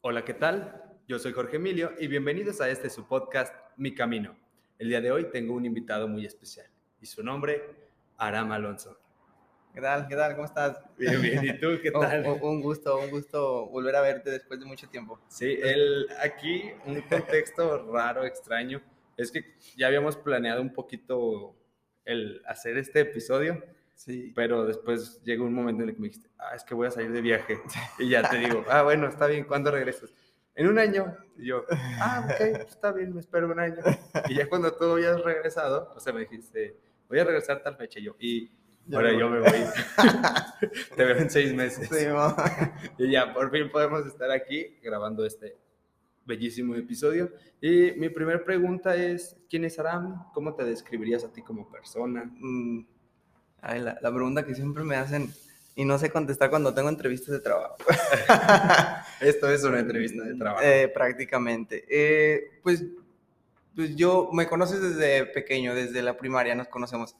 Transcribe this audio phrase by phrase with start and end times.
[0.00, 0.94] Hola, ¿qué tal?
[1.08, 4.38] Yo soy Jorge Emilio y bienvenidos a este su podcast Mi Camino.
[4.78, 6.68] El día de hoy tengo un invitado muy especial
[7.00, 7.64] y su nombre,
[8.16, 8.96] Aram Alonso.
[9.74, 10.06] ¿Qué tal?
[10.06, 10.36] ¿Qué tal?
[10.36, 10.80] ¿Cómo estás?
[10.96, 11.44] Bien, bien.
[11.44, 12.24] ¿Y tú qué tal?
[12.24, 15.18] Un, un gusto, un gusto volver a verte después de mucho tiempo.
[15.26, 18.80] Sí, el, aquí un contexto raro, extraño.
[19.16, 21.56] Es que ya habíamos planeado un poquito
[22.04, 23.60] el hacer este episodio,
[23.98, 24.32] Sí.
[24.32, 26.90] pero después llegó un momento en el que me dijiste, ah, es que voy a
[26.92, 27.58] salir de viaje.
[27.98, 30.14] Y ya te digo, ah, bueno, está bien, ¿cuándo regresas?
[30.54, 31.16] En un año.
[31.36, 31.64] Y yo,
[32.00, 33.82] ah, ok, está bien, me espero un año.
[34.28, 36.76] Y ya cuando tú habías regresado, o sea, me dijiste,
[37.08, 37.98] voy a regresar tal fecha.
[37.98, 38.50] Y yo, y
[38.86, 39.50] Ya ahora yo me voy.
[40.96, 41.88] te veo en seis meses.
[41.88, 42.06] Sí.
[42.98, 45.56] Y ya, por fin podemos estar aquí grabando este
[46.24, 47.32] bellísimo episodio.
[47.60, 50.30] Y mi primera pregunta es, ¿quién es Aram?
[50.32, 52.30] ¿Cómo te describirías a ti como persona?
[52.32, 52.97] Mm,
[53.62, 55.32] ay, la, la pregunta que siempre me hacen
[55.78, 57.76] y no sé contestar cuando tengo entrevistas de trabajo.
[59.20, 60.64] Esto es una entrevista de trabajo.
[60.64, 61.84] Eh, prácticamente.
[61.88, 62.84] Eh, pues,
[63.76, 67.14] pues yo, me conoces desde pequeño, desde la primaria nos conocemos.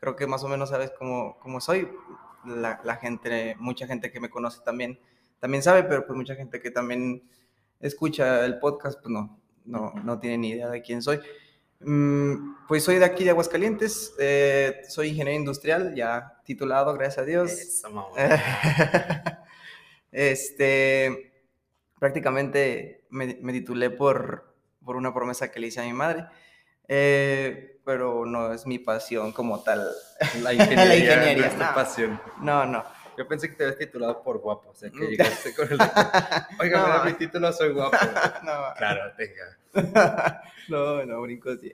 [0.00, 1.86] Creo que más o menos sabes cómo, cómo soy.
[2.46, 4.98] La, la gente, mucha gente que me conoce también,
[5.38, 7.22] también sabe, pero pues mucha gente que también
[7.78, 11.20] escucha el podcast, pues no, no, no tiene ni idea de quién soy.
[11.80, 17.24] Mm, pues soy de aquí, de Aguascalientes, eh, soy ingeniero industrial, ya titulado, gracias a
[17.24, 17.52] Dios.
[17.52, 18.12] Eso,
[20.12, 21.32] este,
[21.98, 26.26] prácticamente me, me titulé por, por una promesa que le hice a mi madre,
[26.88, 29.88] eh, pero no es mi pasión como tal.
[30.42, 31.74] La ingeniería, La ingeniería, nuestra no.
[31.74, 32.20] pasión.
[32.40, 32.84] No, no.
[33.18, 35.08] Yo pensé que te habías titulado por guapo, o sea, que Mm.
[35.08, 35.78] llegaste con el...
[36.60, 37.04] Oiga, No.
[37.04, 37.96] mi título, soy guapo.
[38.44, 40.42] no, Claro, tenga.
[40.68, 41.72] no, no, brinco sí.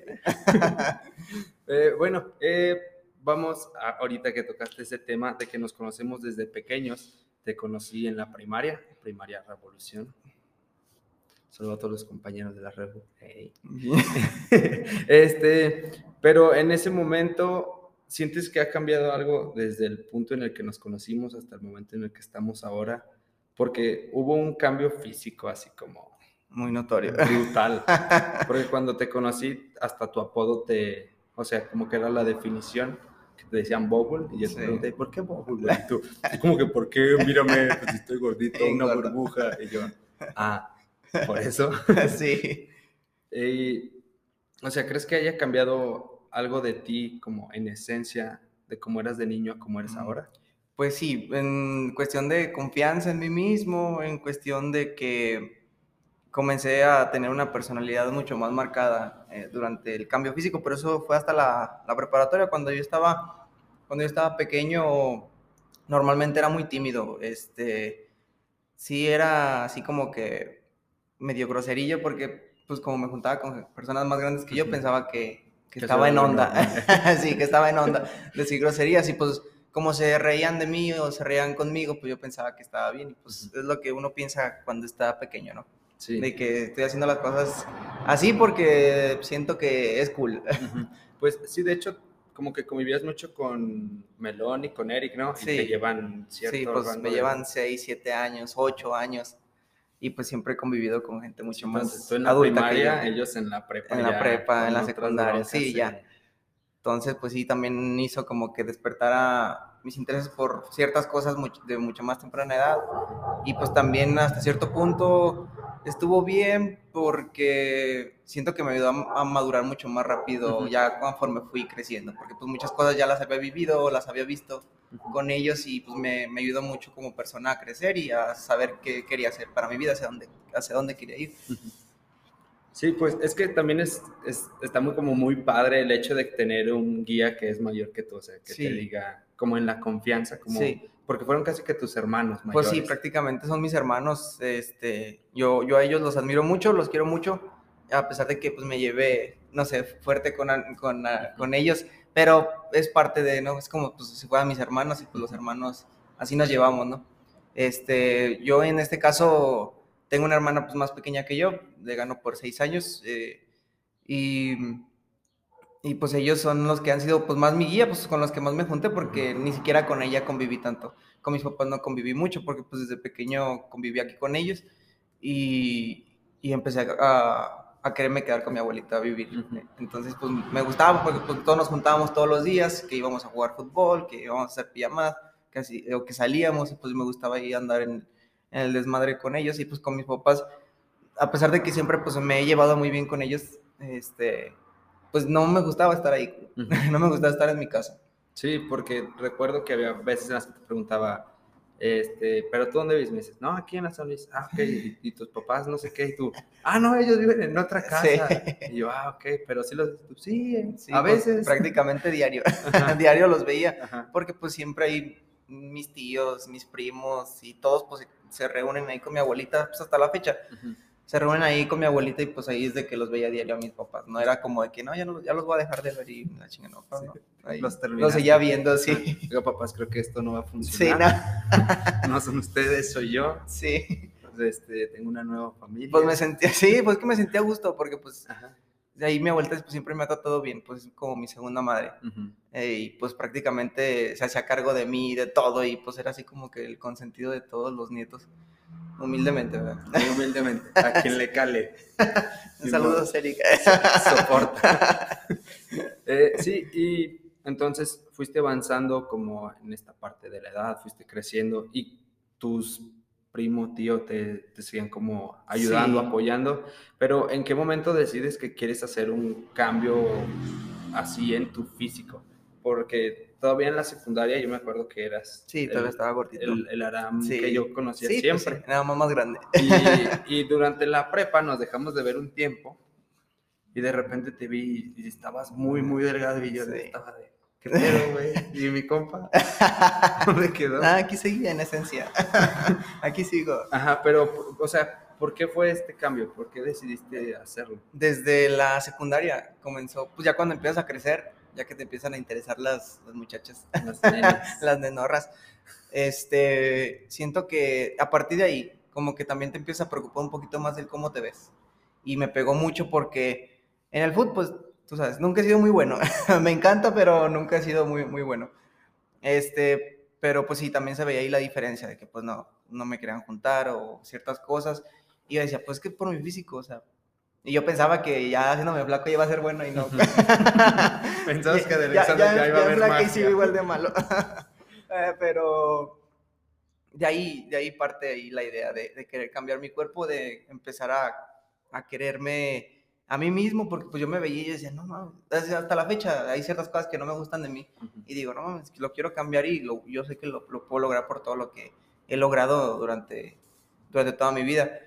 [1.67, 2.81] Eh, bueno, eh,
[3.23, 7.27] vamos a, ahorita que tocaste ese tema de que nos conocemos desde pequeños.
[7.45, 10.13] Te conocí en la primaria, primaria Revolución.
[11.51, 13.05] Saludo a todos los compañeros de la Revo.
[13.21, 13.53] Hey.
[15.09, 17.84] este, pero en ese momento,
[18.15, 21.63] ¿sientes que ha cambiado algo desde el punto en el que nos conocimos hasta el
[21.63, 23.05] momento en el que estamos ahora?
[23.57, 26.17] Porque hubo un cambio físico así como
[26.51, 27.13] Muy notorio.
[27.13, 27.85] brutal.
[28.47, 32.97] Porque cuando te conocí, hasta tu apodo te, o sea, como que era la definición,
[33.37, 34.55] que te decían Bubble, y yo Sí.
[34.55, 35.67] te pregunté, ¿por qué Bubble?
[35.85, 36.01] Y tú,
[36.33, 37.17] "Es como que, ¿por qué?
[37.27, 39.11] Mírame, pues estoy gordito, una gordo.
[39.11, 39.59] burbuja.
[39.61, 39.81] Y yo,
[40.37, 40.73] ah,
[41.27, 41.73] por eso.
[42.17, 42.69] sí.
[43.33, 43.91] Y,
[44.63, 49.17] o sea, ¿crees que haya cambiado algo de ti como en esencia, de cómo eras
[49.17, 49.99] de niño a cómo eres Mm.
[49.99, 50.31] ahora?
[50.77, 55.65] Pues sí, en cuestión de confianza en mí mismo, en cuestión de que
[56.33, 61.03] comencé a tener una personalidad mucho más marcada eh, durante el cambio físico, pero eso
[61.03, 63.49] fue hasta la, la preparatoria, cuando yo estaba,
[63.87, 65.29] cuando yo estaba pequeño,
[65.87, 68.11] normalmente era muy tímido, este,
[68.75, 70.65] sí era así como que
[71.21, 75.44] medio groserillo, porque pues como me juntaba con personas más grandes que yo, pensaba que,
[75.75, 77.19] que estaba en onda, normal.
[77.21, 78.05] sí, que estaba en onda,
[78.35, 79.43] decir groserías y pues
[79.73, 83.11] como se reían de mí o se reían conmigo, pues yo pensaba que estaba bien
[83.11, 85.67] y pues es lo que uno piensa cuando está pequeño, ¿no?
[85.97, 86.21] Sí.
[86.21, 87.67] De que estoy haciendo las cosas
[88.07, 90.43] así porque siento que es cool.
[91.21, 91.97] Pues sí, de hecho,
[92.35, 95.33] como que convivías mucho con Melón y con Eric, ¿no?
[95.33, 95.47] Y Sí.
[95.47, 99.37] te llevan cierto Sí, pues me llevan 6, 7 años, 8 años
[100.05, 103.01] y pues siempre he convivido con gente mucho Entonces, más tú en la adulta primaria,
[103.01, 103.13] que yo.
[103.15, 103.95] ellos en la prepa.
[103.95, 106.03] En la prepa, en la secundaria, sí, ya.
[106.77, 111.79] Entonces, pues sí, también hizo como que despertara mis intereses por ciertas cosas much- de
[111.79, 112.79] mucho más temprana edad.
[113.45, 115.47] Y pues también hasta cierto punto
[115.85, 121.69] estuvo bien porque siento que me ayudó a, madurar mucho más rápido ya conforme fui
[121.69, 122.15] creciendo.
[122.19, 124.63] Porque pues muchas cosas ya las había vivido, las había visto
[125.13, 128.77] con ellos y pues me, me ayudó mucho como persona a crecer y a saber
[128.83, 131.35] qué quería hacer para mi vida, hacia dónde, hacia dónde quería ir.
[132.73, 136.25] Sí, pues es que también es, es- está muy como muy padre el hecho de
[136.25, 138.63] tener un guía que es mayor que tú, o sea, que Sí.
[138.65, 140.83] te diga como en la confianza, como Sí.
[141.07, 142.89] porque fueron casi que tus hermanos Pues sí, mayores.
[142.89, 144.39] prácticamente son mis hermanos.
[144.41, 147.41] Este, yo, yo a ellos los admiro mucho, los quiero mucho,
[147.93, 150.49] a pesar de que pues me llevé, no sé, fuerte con,
[150.81, 151.05] con,
[151.37, 153.59] con ellos, pero es parte de, ¿no?
[153.59, 155.87] Es como pues si fueran mis hermanos y pues los hermanos,
[156.17, 157.05] así nos llevamos, ¿no?
[157.55, 162.21] Este, yo en este caso tengo una hermana pues más pequeña que yo, le gano
[162.21, 163.45] por seis años, eh,
[164.07, 164.57] y,
[165.85, 168.33] y pues ellos son los que han sido pues más mi guía, pues con los
[168.33, 170.95] que más me junté, porque ni siquiera con ella conviví tanto.
[171.23, 174.65] Con mis papás no conviví mucho porque pues desde pequeño conviví aquí con ellos
[175.21, 176.07] y,
[176.41, 179.29] y empecé a, a, a quererme quedar con mi abuelita a vivir.
[179.79, 183.29] Entonces pues me gustaba porque pues, todos nos juntábamos todos los días, que íbamos a
[183.29, 185.17] jugar fútbol, que íbamos a hacer pijamadas,
[185.51, 188.09] que, así- o que salíamos y pues me gustaba ahí andar en,
[188.51, 190.45] en el desmadre con ellos y pues con mis papás,
[191.19, 194.55] a pesar de que siempre pues me he llevado muy bien con ellos, este,
[195.15, 196.35] pues no me gustaba estar ahí,
[196.91, 198.01] no me gustaba estar en mi casa.
[198.33, 201.37] Sí, porque recuerdo que había veces en las que te preguntaba,
[201.79, 203.13] este, pero tú dónde vives?
[203.13, 204.29] Me dices, no, aquí en la San Luis.
[204.33, 204.59] Ah, ok,
[205.03, 206.33] y, tus papás, no sé qué, y tú,
[206.65, 208.43] ah, no, ellos viven en otra casa.
[208.73, 210.57] Y yo, ah, ok, pero sí los, sí,
[210.91, 211.47] a pues, veces.
[211.47, 212.43] prácticamente diario,
[212.99, 218.49] diario los veía, porque pues siempre hay mis tíos, mis primos y todos pues se
[218.49, 220.37] reúnen ahí con mi abuelita, pues hasta la fecha
[221.07, 223.55] se reúnen ahí con mi abuelita y pues ahí es de que los veía diario
[223.55, 224.07] a mis papás.
[224.07, 226.09] No era como de que no, ya, no, ya los voy a dejar de ver
[226.09, 227.15] y la chinga, no, no.
[227.61, 228.95] los, seguía viendo, sí.
[229.29, 231.45] Digo, papás, creo que esto no va a funcionar.
[231.53, 231.61] Sí,
[232.03, 232.09] no.
[232.09, 233.39] no son ustedes, soy yo.
[233.47, 234.11] Sí.
[234.35, 235.91] Pues, este, tengo una nueva familia.
[235.91, 238.27] Pues me sentía, sí, pues que me sentía a gusto porque pues
[238.95, 241.93] de ahí mi abuelita pues, siempre me ha tratado bien, pues como mi segunda madre.
[242.53, 246.25] Eh, y pues prácticamente se hacía cargo de mí, de todo y pues era así
[246.25, 248.29] como que el consentido de todos los nietos.
[248.99, 249.85] Humildemente, ¿verdad?
[249.93, 250.69] Muy humildemente.
[250.75, 251.75] A quien le cale.
[252.71, 253.45] Saludos, Erika.
[254.17, 255.21] Soporta.
[256.07, 261.67] Eh, sí, y entonces fuiste avanzando como en esta parte de la edad, fuiste creciendo
[261.73, 261.99] y
[262.39, 262.83] tus
[263.35, 266.65] primo, tío, te, te siguen como ayudando, apoyando,
[266.99, 270.07] pero ¿en qué momento decides que quieres hacer un cambio
[270.93, 272.23] así en tu físico?
[272.63, 275.45] Porque todavía en la secundaria yo me acuerdo que eras.
[275.47, 276.47] Sí, todavía estaba gordito.
[276.71, 278.57] El, Aram que yo conocía pues siempre.
[278.57, 279.39] Sí, era más grande.
[280.27, 282.79] Y, durante la prepa nos dejamos de ver un tiempo
[283.75, 287.35] y de repente te vi y estabas muy, muy delgado y yo estaba de.
[287.61, 288.33] ¿Qué pedo, güey?
[288.55, 289.29] ¿Y mi compa?
[290.25, 290.83] ¿Dónde quedó?
[290.83, 292.11] Ah, aquí seguía en esencia.
[293.03, 293.61] aquí sigo.
[293.71, 296.33] Ajá, pero, o sea, ¿por qué fue este cambio?
[296.33, 297.79] ¿Por qué decidiste hacerlo?
[297.93, 302.19] Desde la secundaria comenzó, pues ya cuando empiezas a crecer, ya que te empiezan a
[302.19, 304.01] interesar las, las muchachas, las,
[304.63, 305.31] las nenorras,
[305.91, 310.31] este, siento que a partir de ahí, como que también te empieza a preocupar un
[310.31, 311.51] poquito más del cómo te ves.
[312.05, 313.61] Y me pegó mucho porque
[313.91, 314.53] en el fútbol, pues,
[314.87, 315.99] tú sabes, nunca he sido muy bueno.
[316.43, 318.51] me encanta, pero nunca he sido muy, muy bueno.
[319.23, 322.85] Este, pero pues sí, también se veía ahí la diferencia de que pues no, no
[322.85, 324.83] me querían juntar o ciertas cosas.
[325.29, 326.83] Y yo decía, pues que por mi físico, o sea,
[327.47, 329.87] y yo pensaba que ya haciéndome flaco iba a ser bueno y no.
[331.27, 333.03] Pensabas que adelgazando ya, ya, iba a haber más.
[333.03, 333.93] y sí, igual de malo.
[334.97, 335.99] Eh, pero
[336.93, 340.47] de ahí, de ahí parte ahí la idea de, de querer cambiar mi cuerpo, de
[340.49, 341.13] empezar a,
[341.73, 345.75] a, quererme a mí mismo, porque pues yo me veía y decía, no mames, hasta
[345.75, 347.69] la fecha hay ciertas cosas que no me gustan de mí.
[348.07, 350.83] Y digo, no mames, lo quiero cambiar y lo, yo sé que lo, lo, puedo
[350.83, 351.73] lograr por todo lo que
[352.07, 353.37] he logrado durante,
[353.91, 354.79] durante toda mi vida.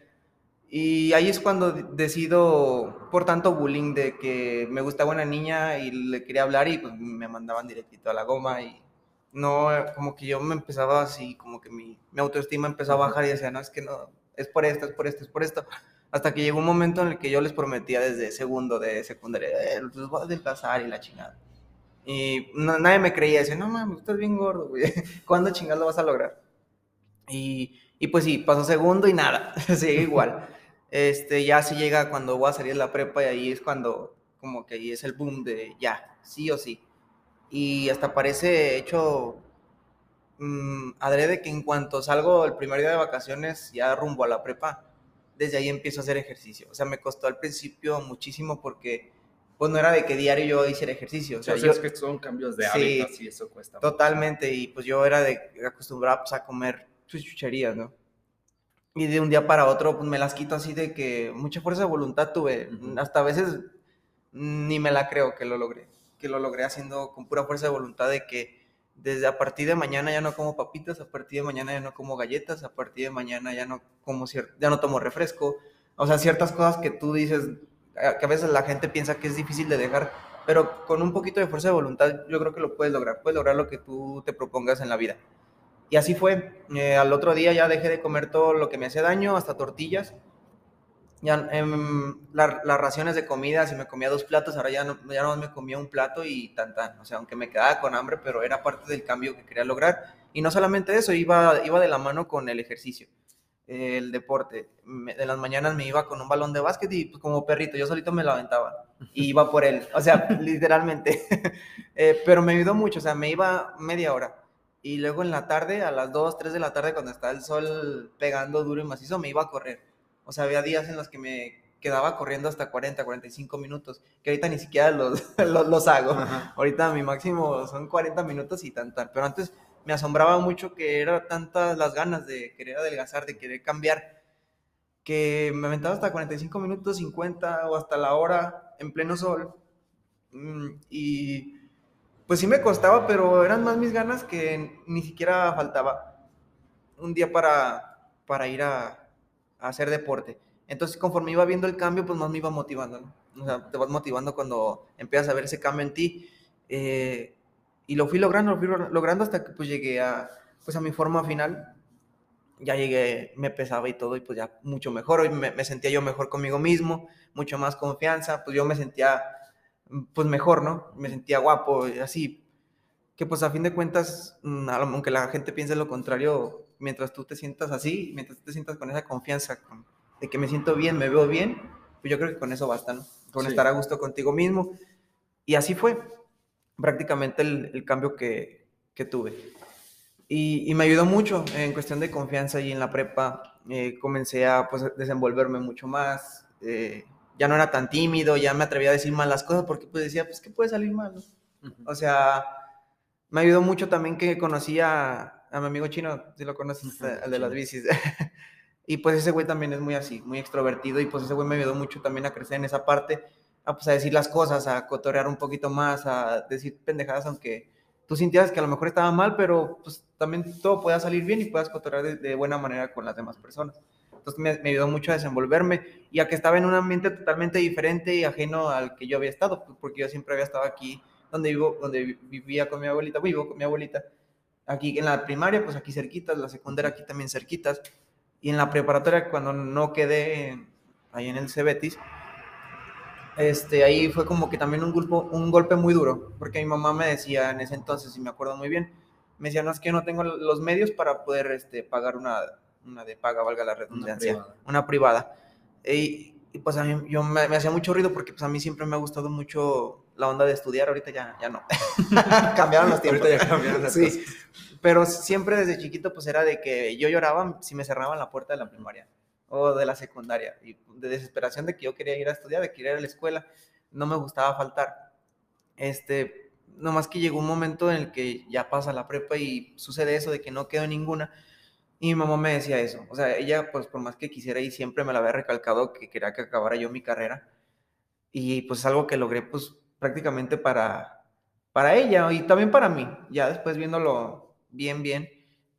[0.70, 5.92] Y ahí es cuando decido, por tanto bullying, de que me gustaba una niña y
[5.92, 8.82] le quería hablar y pues me mandaban directito a la goma y
[9.32, 13.24] no, como que yo me empezaba así, como que mi, mi autoestima empezó a bajar
[13.26, 15.66] y decía, no, es que no, es por esto, es por esto, es por esto.
[16.12, 19.50] Hasta que llegó un momento en el que yo les prometía desde segundo de secundaria,
[19.50, 21.38] eh, los voy a desplazar y la chingada.
[22.06, 24.84] Y nadie me creía, decía, no mames, estás bien gordo, güey,
[25.26, 26.42] ¿cuándo chingada lo vas a lograr?
[27.30, 30.48] Y, y pues sí, pasó segundo y nada, sigue igual.
[30.90, 34.16] Este, ya se llega cuando voy a salir de la prepa y ahí es cuando
[34.40, 36.82] como que ahí es el boom de ya, sí o sí.
[37.50, 39.38] Y hasta parece hecho
[40.38, 44.44] mmm, adrede que en cuanto salgo el primer día de vacaciones ya rumbo a la
[44.44, 44.86] prepa,
[45.38, 46.68] desde ahí empiezo a hacer ejercicio.
[46.72, 49.12] O sea, me costó al principio muchísimo porque
[49.58, 51.40] pues no era de que diario yo hiciera ejercicio.
[51.40, 53.80] O sea, yo, es que son cambios de hábitos y eso cuesta.
[53.80, 57.92] Totalmente, y pues yo era de acostumbrado pues, a comer sus chucherías, ¿no?
[58.98, 61.84] Y de un día para otro pues, me las quito así de que mucha fuerza
[61.84, 62.70] de voluntad tuve.
[62.98, 63.60] Hasta a veces
[64.32, 65.88] ni me la creo que lo logré.
[66.18, 69.76] Que lo logré haciendo con pura fuerza de voluntad de que desde a partir de
[69.76, 73.06] mañana ya no como papitas, a partir de mañana ya no como galletas, a partir
[73.06, 75.58] de mañana ya no como ya no tomo refresco.
[75.96, 77.50] O sea, ciertas cosas que tú dices
[77.94, 80.12] que a veces la gente piensa que es difícil de dejar,
[80.48, 83.22] pero con un poquito de fuerza de voluntad yo creo que lo puedes lograr.
[83.22, 85.18] Puedes lograr lo que tú te propongas en la vida.
[85.90, 86.64] Y así fue.
[86.76, 89.56] Eh, al otro día ya dejé de comer todo lo que me hacía daño, hasta
[89.56, 90.14] tortillas.
[91.22, 95.24] Ya em, las raciones de comida, si me comía dos platos, ahora ya no, ya
[95.24, 97.00] no me comía un plato y tan tan.
[97.00, 100.16] O sea, aunque me quedaba con hambre, pero era parte del cambio que quería lograr.
[100.34, 103.08] Y no solamente eso, iba, iba de la mano con el ejercicio,
[103.66, 104.70] el deporte.
[104.86, 107.88] de las mañanas me iba con un balón de básquet y pues, como perrito, yo
[107.88, 108.36] solito me lo.
[109.14, 111.28] Y iba por él, o sea, literalmente.
[112.00, 114.47] Eh, pero me ayudó mucho, o sea, me iba media hora
[114.82, 117.44] y luego en la tarde, a las 2, 3 de la tarde, cuando estaba el
[117.44, 119.82] sol pegando duro y macizo, me iba a correr.
[120.26, 124.32] O sea, había días en los que me quedaba corriendo hasta 40, 45 minutos, que
[124.32, 126.16] ahorita ni siquiera los, los, hago.
[126.56, 129.54] Ahorita mi máximo son 40 minutos y tan, Pero antes
[129.86, 134.22] me asombraba mucho que era tantas las ganas de querer adelgazar, de querer cambiar,
[135.04, 139.54] que me aventaba hasta 45 minutos, 50 o hasta la hora en pleno sol.
[140.32, 141.57] Mm, y
[142.28, 146.28] pues sí me costaba, pero eran más mis ganas que ni siquiera faltaba
[146.98, 149.10] un día para, para ir a,
[149.60, 150.40] a hacer deporte.
[150.68, 153.16] Entonces, conforme iba viendo el cambio, pues más me iba motivando, ¿no?
[153.42, 156.30] O sea, te vas motivando cuando empiezas a ver ese cambio en ti.
[156.68, 157.36] Eh,
[157.86, 160.30] y lo fui logrando, lo fui logrando hasta que pues llegué a,
[160.66, 161.76] pues a mi forma final.
[162.60, 165.20] Ya llegué, me pesaba y todo, y pues ya mucho mejor.
[165.22, 168.44] Hoy me, me sentía yo mejor conmigo mismo, mucho más confianza.
[168.44, 169.24] Pues yo me sentía,
[170.14, 170.88] pues mejor, ¿no?
[170.96, 172.44] Me sentía guapo, así.
[173.16, 177.24] Que pues a fin de cuentas, mm, aunque la gente piense lo contrario, mientras tú
[177.24, 179.86] te sientas así, mientras tú te sientas con esa confianza, con,
[180.22, 181.60] de que me siento bien, me veo bien,
[182.02, 183.06] pues yo creo que con eso basta, ¿no?
[183.32, 183.50] Con Sí.
[183.50, 184.72] estar a gusto contigo mismo.
[185.46, 186.00] Y así fue
[186.76, 189.34] prácticamente el, el cambio que, que tuve.
[190.28, 194.46] Y, y me ayudó mucho en cuestión de confianza y en la prepa eh, comencé
[194.46, 196.46] a pues, desenvolverme mucho más.
[196.62, 197.06] eh,
[197.40, 200.04] ya no era tan tímido, ya me atrevía a decir mal las cosas porque pues
[200.04, 201.16] decía, pues, ¿qué puede salir mal?
[201.16, 201.22] no?
[201.86, 202.46] O sea,
[203.30, 207.32] me ayudó mucho también que conocí a, a mi amigo chino, si lo conoces, al
[207.32, 207.84] de las bicis.
[208.88, 211.56] y pues ese güey también es muy así, muy extrovertido y pues ese güey me
[211.56, 213.24] ayudó mucho también a crecer en esa parte,
[213.66, 217.70] a, pues, a decir las cosas, a cotorrear un poquito más, a decir pendejadas, aunque
[218.08, 221.42] tú sintieras que a lo mejor estaba mal, pero pues también todo pueda salir bien
[221.42, 223.80] y puedas cotorrear de, de buena manera con las demás personas.
[224.28, 227.60] Entonces me, me ayudó mucho a desenvolverme y a que estaba en un ambiente totalmente
[227.60, 231.50] diferente y ajeno al que yo había estado, porque yo siempre había estado aquí donde
[231.50, 234.04] vivo, donde vi- vivía con mi abuelita, vivo con mi abuelita.
[234.66, 237.82] Aquí en la primaria, pues aquí cerquitas, la secundaria aquí también cerquitas.
[238.42, 240.68] Y en la preparatoria, cuando no quedé
[241.14, 241.98] ahí en el Cebetis,
[243.38, 246.94] este, ahí fue como que también un, golpe, un golpe muy duro, porque mi mamá
[246.94, 248.92] me decía en ese entonces, y me acuerdo muy bien,
[249.38, 252.40] me decía, no, es que yo no tengo los medios para poder este, pagar una,
[252.88, 254.56] una de paga, valga la redundancia, privada.
[254.66, 255.36] una privada.
[255.84, 258.60] Y, y, pues a mí yo me, me hacía mucho ruido porque pues a mí
[258.60, 261.62] siempre me ha gustado mucho la onda de estudiar, ahorita ya, ya no.
[262.56, 263.22] Cambiaron los tiempos.
[263.28, 264.34] Ahorita ya cambiaron las Sí, cosas.
[264.82, 268.54] pero siempre desde chiquito pues era de que yo lloraba si me cerraban la puerta
[268.54, 269.08] de la primaria
[269.50, 272.74] o de la secundaria y de desesperación de que yo quería ir a estudiar, de
[272.74, 273.46] que ir a la escuela,
[273.92, 275.14] no me gustaba faltar.
[275.78, 280.16] Este, nomás que llegó un momento en el que ya pasa la prepa y sucede
[280.16, 281.32] eso de que no quedo en ninguna
[282.00, 284.72] y mi mamá me decía eso, o sea, ella pues por más que quisiera y
[284.72, 287.50] siempre me la había recalcado que quería que acabara yo mi carrera
[288.32, 291.26] y pues es algo que logré pues prácticamente para,
[291.74, 295.30] para ella y también para mí, ya después viéndolo bien, bien,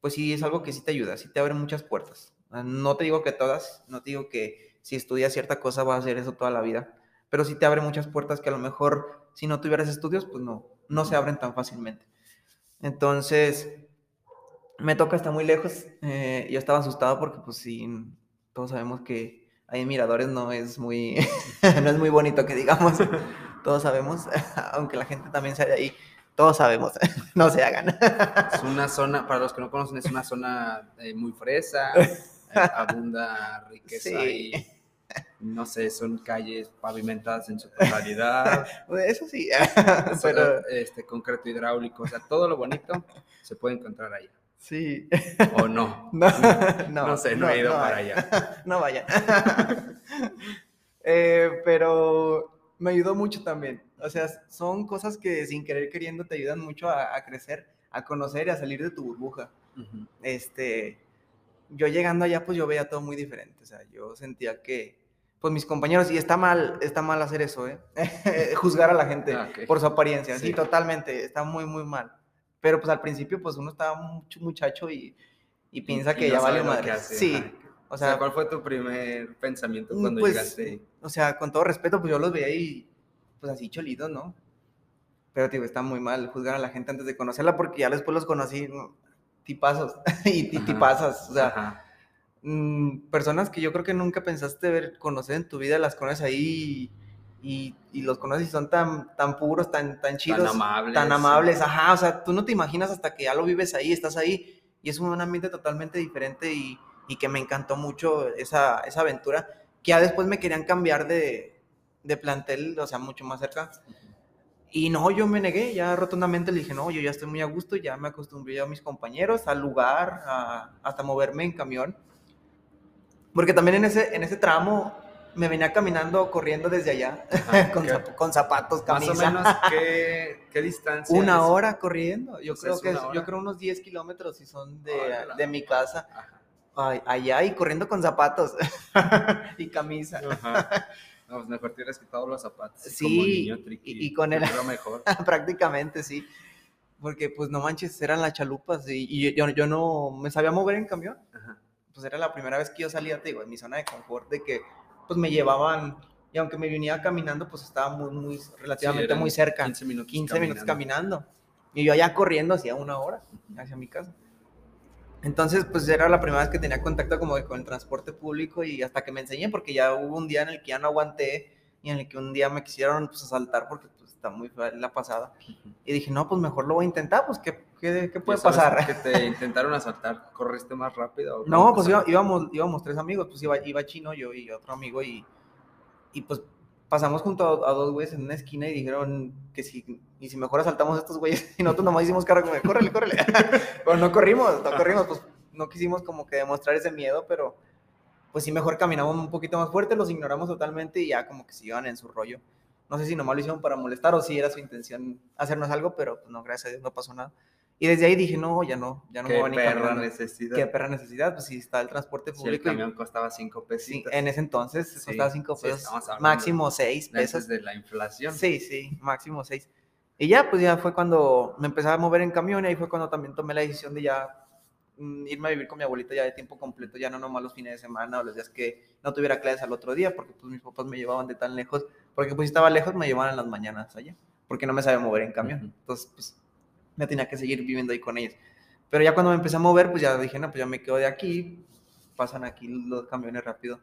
[0.00, 2.34] pues sí es algo que sí te ayuda, sí te abre muchas puertas.
[2.50, 5.96] Ah, No te digo que todas, no te digo que si estudias cierta cosa vas
[5.96, 6.94] a hacer eso toda la vida,
[7.30, 10.42] pero sí te abre muchas puertas que a lo mejor si no tuvieras estudios, pues
[10.42, 12.06] no, no se abren tan fácilmente.
[12.80, 13.68] Entonces,
[14.78, 15.85] me toca hasta muy lejos.
[16.02, 17.88] eh, yo estaba asustado porque, pues sí,
[18.52, 21.16] todos sabemos que ahí en Miradores no es muy,
[21.82, 22.94] no es muy bonito que digamos.
[23.64, 24.26] Todos sabemos,
[24.73, 25.97] aunque la gente también sea de ahí,
[26.37, 26.92] todos sabemos,
[27.35, 27.88] no se hagan.
[28.54, 32.16] Es una zona, para los que no conocen, es una zona eh, muy fresa, eh,
[32.54, 34.52] abunda riqueza Sí.
[34.54, 34.66] y
[35.40, 38.64] no sé, son calles pavimentadas en su totalidad,
[39.04, 39.49] Eso sí,
[40.23, 43.04] pero este concreto hidráulico, o sea, todo lo bonito
[43.42, 44.30] se puede encontrar allá.
[44.58, 45.08] Sí.
[45.54, 46.10] O no.
[46.12, 46.28] No,
[46.90, 48.62] No sé, no he ido para allá.
[48.66, 49.04] No vayan.
[51.10, 53.82] Eh, pero me ayudó mucho también.
[53.98, 58.04] O sea, son cosas que sin querer queriendo te ayudan mucho a, a crecer, a
[58.04, 59.50] conocer y a salir de tu burbuja.
[60.22, 60.98] Este,
[61.70, 63.56] yo llegando allá, pues yo veía todo muy diferente.
[63.62, 64.98] O sea, yo sentía que,
[65.40, 67.78] pues mis compañeros, y está mal, está mal hacer eso, ¿eh?
[68.56, 70.38] Juzgar a la gente Ah, por su apariencia.
[70.38, 70.48] Sí.
[70.48, 70.52] Sí.
[70.52, 72.12] totalmente, está muy, muy mal.
[72.60, 75.14] Pero pues al principio, pues uno estaba mucho muchacho y,
[75.70, 76.90] y piensa Y- que y ya no vale madre.
[76.92, 77.52] hace, Sí, ajá.
[77.88, 80.80] o O sea, sea, ¿cuál fue tu primer pensamiento Mm, cuando pues, llegaste?
[81.00, 82.88] o sea, con todo respeto, pues yo los veía y
[83.40, 84.34] pues así cholitos, ¿no?
[85.32, 88.12] Pero digo, está muy mal juzgar a la gente antes de conocerla porque ya después
[88.14, 88.96] los conocí ¿no?
[89.44, 90.66] tipazos y ti- Ajá.
[90.66, 91.84] tipazas, o sea, Ajá.
[92.42, 96.22] mm, personas que yo creo que nunca pensaste ver, conocer en tu vida, las conoces
[96.22, 96.90] ahí
[97.42, 100.95] y, y los conoces y son tan, tan puros, tan, tan chidos, Tan amables.
[100.95, 103.92] tan amables, ajá, o sea, tú no te imaginas hasta que ya lo vives ahí,
[103.92, 106.78] estás ahí y es un ambiente totalmente diferente y,
[107.09, 109.47] y que me encantó mucho esa, esa aventura,
[109.83, 111.61] que ya después me querían cambiar de,
[112.02, 113.71] de plantel, o sea, mucho más cerca.
[114.71, 117.47] Y no, yo me negué, ya rotundamente le dije, no, yo ya estoy muy a
[117.47, 121.97] gusto, ya me acostumbré a mis compañeros, al lugar, a- hasta moverme en camión.
[123.33, 124.95] Porque también en ese, en ese tramo
[125.35, 129.12] me venía caminando, corriendo desde allá, Ajá, con, zap- con zapatos, Más camisa.
[129.12, 131.16] o menos, ¿qué, qué distancia?
[131.18, 131.42] Una es?
[131.42, 132.40] hora corriendo.
[132.40, 135.35] Yo sea, creo que es- yo creo unos 10 kilómetros si son de, Órale.
[135.37, 136.08] de mi casa.
[136.75, 138.52] Ay, allá y corriendo con zapatos
[139.58, 140.20] y camisa.
[140.30, 140.87] Ajá.
[141.28, 142.80] No, pues mejor te hubieras quitado los zapatos.
[142.80, 143.90] Sí, Como niño triqui.
[143.92, 145.02] y- y con el- mejor.
[145.26, 146.26] Prácticamente, sí.
[147.00, 150.76] Porque, pues, no manches, eran las chalupas y, y yo, yo no me sabía mover
[150.76, 151.16] en camión.
[151.32, 151.58] Ajá.
[151.94, 154.28] Pues era la primera vez que yo salía, te digo, en mi zona de confort,
[154.30, 154.62] de que,
[155.08, 155.96] pues, me llevaban,
[156.32, 159.64] y aunque me venía caminando, pues, estaba muy, muy, relativamente eran muy cerca.
[159.64, 161.24] 15 minutos 15 minutos caminando.
[161.74, 163.22] Y yo allá corriendo hacía una hora
[163.56, 164.14] hacia mi casa.
[165.22, 168.62] Entonces, pues era la primera vez que tenía contacto como que con el transporte público
[168.62, 170.88] y hasta que me enseñé, porque ya hubo un día en el que ya no
[170.88, 174.50] aguanté y en el que un día me quisieron pues, asaltar porque pues, está muy
[174.74, 175.32] la pasada.
[175.84, 178.87] Y dije, no, pues mejor lo voy a intentar, pues ¿qué, qué, qué puede pasar?
[178.87, 181.44] Que te intentaron asaltar, ¿corriste más rápido?
[181.47, 185.02] No, pues iba- íbamos, íbamos tres amigos, pues iba, iba Chino, yo y otro amigo
[185.02, 185.25] y,
[186.12, 186.42] y pues
[186.88, 190.37] pasamos junto a, a dos güeyes en una esquina y dijeron que si, y si
[190.37, 193.16] mejor asaltamos a estos güeyes y nosotros nomás hicimos cara como, córrele, córrele.
[193.85, 197.56] pero no corrimos, no corrimos, pues no quisimos como que demostrar ese miedo, pero
[198.32, 201.52] pues sí mejor caminamos un poquito más fuerte, los ignoramos totalmente y ya como que
[201.52, 202.40] se iban en su rollo.
[202.90, 205.94] No sé si nomás lo hicieron para molestar o si era su intención hacernos algo,
[205.94, 207.32] pero pues no, gracias a Dios no pasó nada.
[207.80, 209.75] Y desde ahí dije, no, ya no, ya no me Qué van a ir perra
[209.75, 210.02] caminando.
[210.02, 210.56] necesidad.
[210.56, 212.62] Qué perra necesidad, pues si está el transporte Si el público.
[212.62, 214.12] y- camión costaba 5 sí, pesitos.
[214.12, 215.88] en ese entonces Sí, costaba 5 sí, pesos,
[216.20, 217.47] máximo 6 Antes pesos.
[217.49, 218.35] de la inflación.
[218.35, 219.68] Sí, sí, máximo 6.
[220.18, 222.88] Y ya, pues ya fue cuando me empezaba a mover en camión y ahí fue
[222.88, 224.44] cuando también tomé la decisión de ya
[224.97, 227.54] mm, irme a vivir con mi abuelita ya de tiempo completo, ya no nomás los
[227.54, 230.50] fines de semana o los días que no tuviera clases al otro día, porque pues
[230.50, 233.37] mis papás me llevaban de tan lejos, porque pues si estaba lejos me llevaban en
[233.37, 234.16] las mañanas allá,
[234.49, 235.73] porque no me sabía mover en camión.
[235.78, 236.37] Entonces, pues
[236.99, 238.35] me tenía que seguir viviendo ahí con ellos.
[238.90, 240.97] Pero ya cuando me empecé a mover, pues ya dije, no, pues ya me quedo
[240.97, 241.64] de aquí,
[242.17, 243.81] pasan aquí los camiones rápido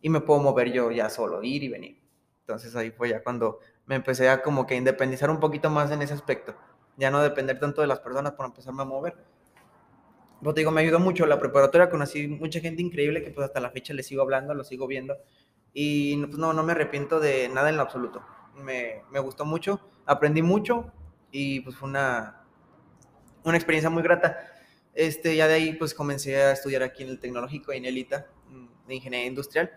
[0.00, 2.00] y me puedo mover yo ya solo, ir y venir.
[2.40, 6.00] Entonces ahí fue ya cuando me empecé a como que independizar un poquito más en
[6.00, 6.56] ese aspecto.
[6.96, 9.16] Ya no depender tanto de las personas para empezarme a mover.
[10.40, 13.60] Pero te digo, me ayudó mucho la preparatoria, conocí mucha gente increíble que pues hasta
[13.60, 15.16] la fecha les sigo hablando, los sigo viendo.
[15.74, 18.22] Y pues, no, no me arrepiento de nada en lo absoluto.
[18.54, 20.92] Me, me gustó mucho, aprendí mucho
[21.30, 22.35] y pues fue una,
[23.48, 24.38] una experiencia muy grata.
[24.94, 28.88] Este, ya de ahí pues comencé a estudiar aquí en el Tecnológico en Elita, mm,
[28.88, 29.70] de Ingeniería Industrial,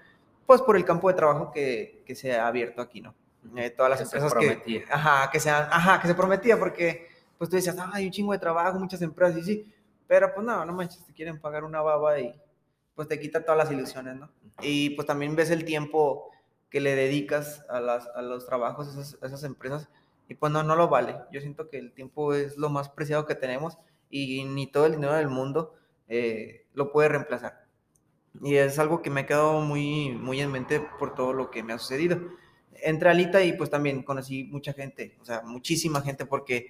[0.45, 3.13] pues por el campo de trabajo que, que se ha abierto aquí, ¿no?
[3.55, 7.49] Eh, todas las Que empresas que, ajá, que sean, ajá, que se prometía porque pues
[7.49, 9.73] tú decías, ah, hay un chingo de trabajo, muchas empresas y sí,
[10.08, 12.34] pero pues no, no manches, te quieren pagar una baba y
[12.95, 14.29] pues te quita todas las ilusiones, ¿no?
[14.62, 16.32] Y pues también ves el tiempo
[16.69, 19.89] que le dedicas a, las, a los trabajos, a esas, a esas empresas,
[20.30, 21.15] y pues no, no lo vale.
[21.32, 24.94] Yo siento que el tiempo es lo más preciado que tenemos y ni todo el
[24.94, 25.74] dinero del mundo
[26.08, 27.65] eh, lo puede reemplazar.
[28.42, 31.63] Y es algo que me ha quedado muy, muy en mente por todo lo que
[31.63, 32.20] me ha sucedido.
[32.74, 36.68] Entré a Alita y pues también conocí mucha gente, o sea, muchísima gente, porque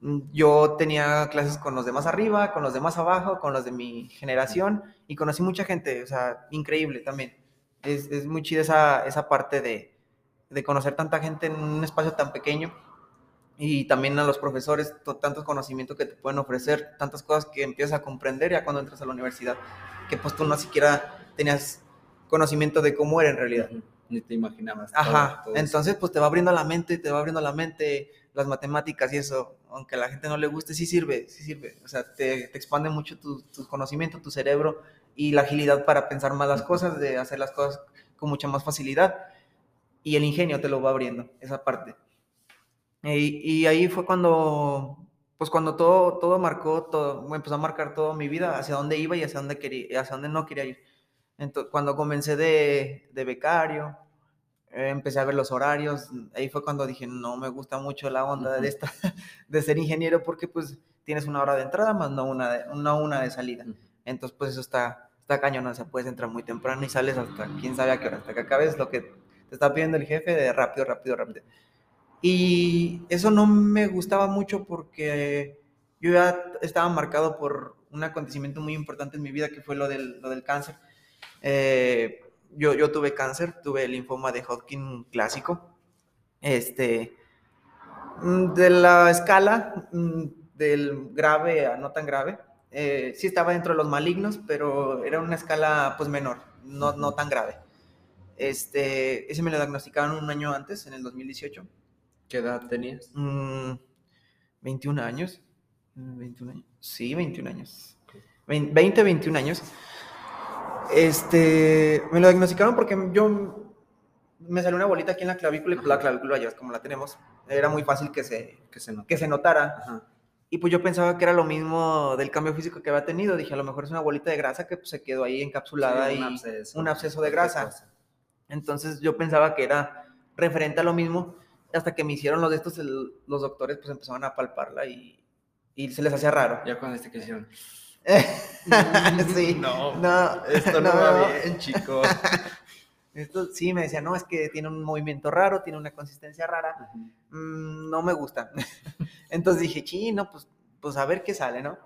[0.00, 3.52] mm, yo tenía clases con los de más arriba, con los de más abajo, con
[3.52, 7.36] los de mi generación, y conocí mucha gente, o sea, increíble también.
[7.82, 9.93] Es, es muy chida esa, esa parte de,
[10.54, 12.72] de conocer tanta gente en un espacio tan pequeño
[13.56, 17.62] y también a los profesores, to- tantos conocimientos que te pueden ofrecer, tantas cosas que
[17.62, 19.56] empiezas a comprender ya cuando entras a la universidad,
[20.08, 21.80] que pues tú no siquiera tenías
[22.28, 23.70] conocimiento de cómo era en realidad.
[24.08, 24.90] Ni te imaginabas.
[24.94, 25.64] Ajá, todo- todo eso.
[25.64, 29.18] entonces pues te va abriendo la mente, te va abriendo la mente, las matemáticas y
[29.18, 32.48] eso, aunque a la gente no le guste, sí sirve, sí sirve, o sea, te,
[32.48, 34.82] te expande mucho tus tu conocimientos, tu cerebro
[35.14, 37.80] y la agilidad para pensar más las cosas, de hacer las cosas
[38.16, 39.14] con mucha más facilidad
[40.04, 41.96] y el ingenio te lo va abriendo, esa parte.
[43.02, 44.98] Y, y ahí fue cuando,
[45.36, 49.16] pues cuando todo, todo marcó, todo, empezó a marcar toda mi vida, hacia dónde iba
[49.16, 50.78] y hacia dónde, quería, hacia dónde no quería ir.
[51.38, 53.98] Entonces, cuando comencé de, de becario,
[54.70, 58.24] eh, empecé a ver los horarios, ahí fue cuando dije, no me gusta mucho la
[58.24, 58.92] onda de, esta,
[59.48, 62.98] de ser ingeniero porque pues tienes una hora de entrada más no una de, no
[62.98, 63.64] una de salida.
[64.04, 67.48] Entonces pues eso está, está cañón, o sea, puedes entrar muy temprano y sales hasta
[67.60, 69.14] quién sabe a qué hora, hasta que acabes lo que
[69.54, 71.42] te está pidiendo el jefe de rápido, rápido, rápido.
[72.20, 75.60] Y eso no me gustaba mucho porque
[76.00, 79.86] yo ya estaba marcado por un acontecimiento muy importante en mi vida que fue lo
[79.86, 80.74] del, lo del cáncer.
[81.40, 82.20] Eh,
[82.56, 85.70] yo, yo tuve cáncer, tuve el linfoma de Hodgkin clásico.
[86.40, 87.16] Este,
[88.22, 92.38] de la escala mm, del grave a no tan grave,
[92.72, 97.14] eh, sí estaba dentro de los malignos, pero era una escala pues menor, no, no
[97.14, 97.56] tan grave.
[98.36, 101.66] Este, ese me lo diagnosticaron un año antes, en el 2018.
[102.28, 103.10] ¿Qué edad tenías?
[103.14, 103.74] Mm,
[104.60, 105.40] 21 años.
[105.94, 106.64] Mm, 21 años.
[106.80, 107.96] Sí, 21 años.
[108.46, 109.62] Vein- 20, 21 años.
[110.94, 113.72] Este, me lo diagnosticaron porque yo
[114.40, 116.72] me salió una bolita aquí en la clavícula y pues la clavícula ya es como
[116.72, 117.18] la tenemos.
[117.48, 119.06] Era muy fácil que se, Que se nota.
[119.06, 119.74] que se notara.
[119.78, 120.02] Ajá.
[120.50, 123.36] Y pues yo pensaba que era lo mismo del cambio físico que había tenido.
[123.36, 126.08] Dije, a lo mejor es una bolita de grasa que pues, se quedó ahí encapsulada
[126.10, 127.70] Sí, y un absceso, un absceso de grasa.
[128.48, 131.36] Entonces yo pensaba que era referente a lo mismo.
[131.72, 135.18] Hasta que me hicieron los de estos, el- los doctores pues empezaron a palparla y,
[135.74, 136.60] y se les hacía raro.
[136.64, 137.48] Ya cuando este que hicieron.
[139.34, 139.54] sí.
[139.58, 142.02] No, No, Esto no, no, va bien, chico.
[143.14, 146.90] Esto sí me decía, no, es que tiene un movimiento raro, tiene una consistencia rara.
[147.30, 148.50] Mm, no me gusta.
[149.30, 150.48] Entonces dije, sí, no, pues,
[150.80, 151.78] pues a ver qué sale, ¿no?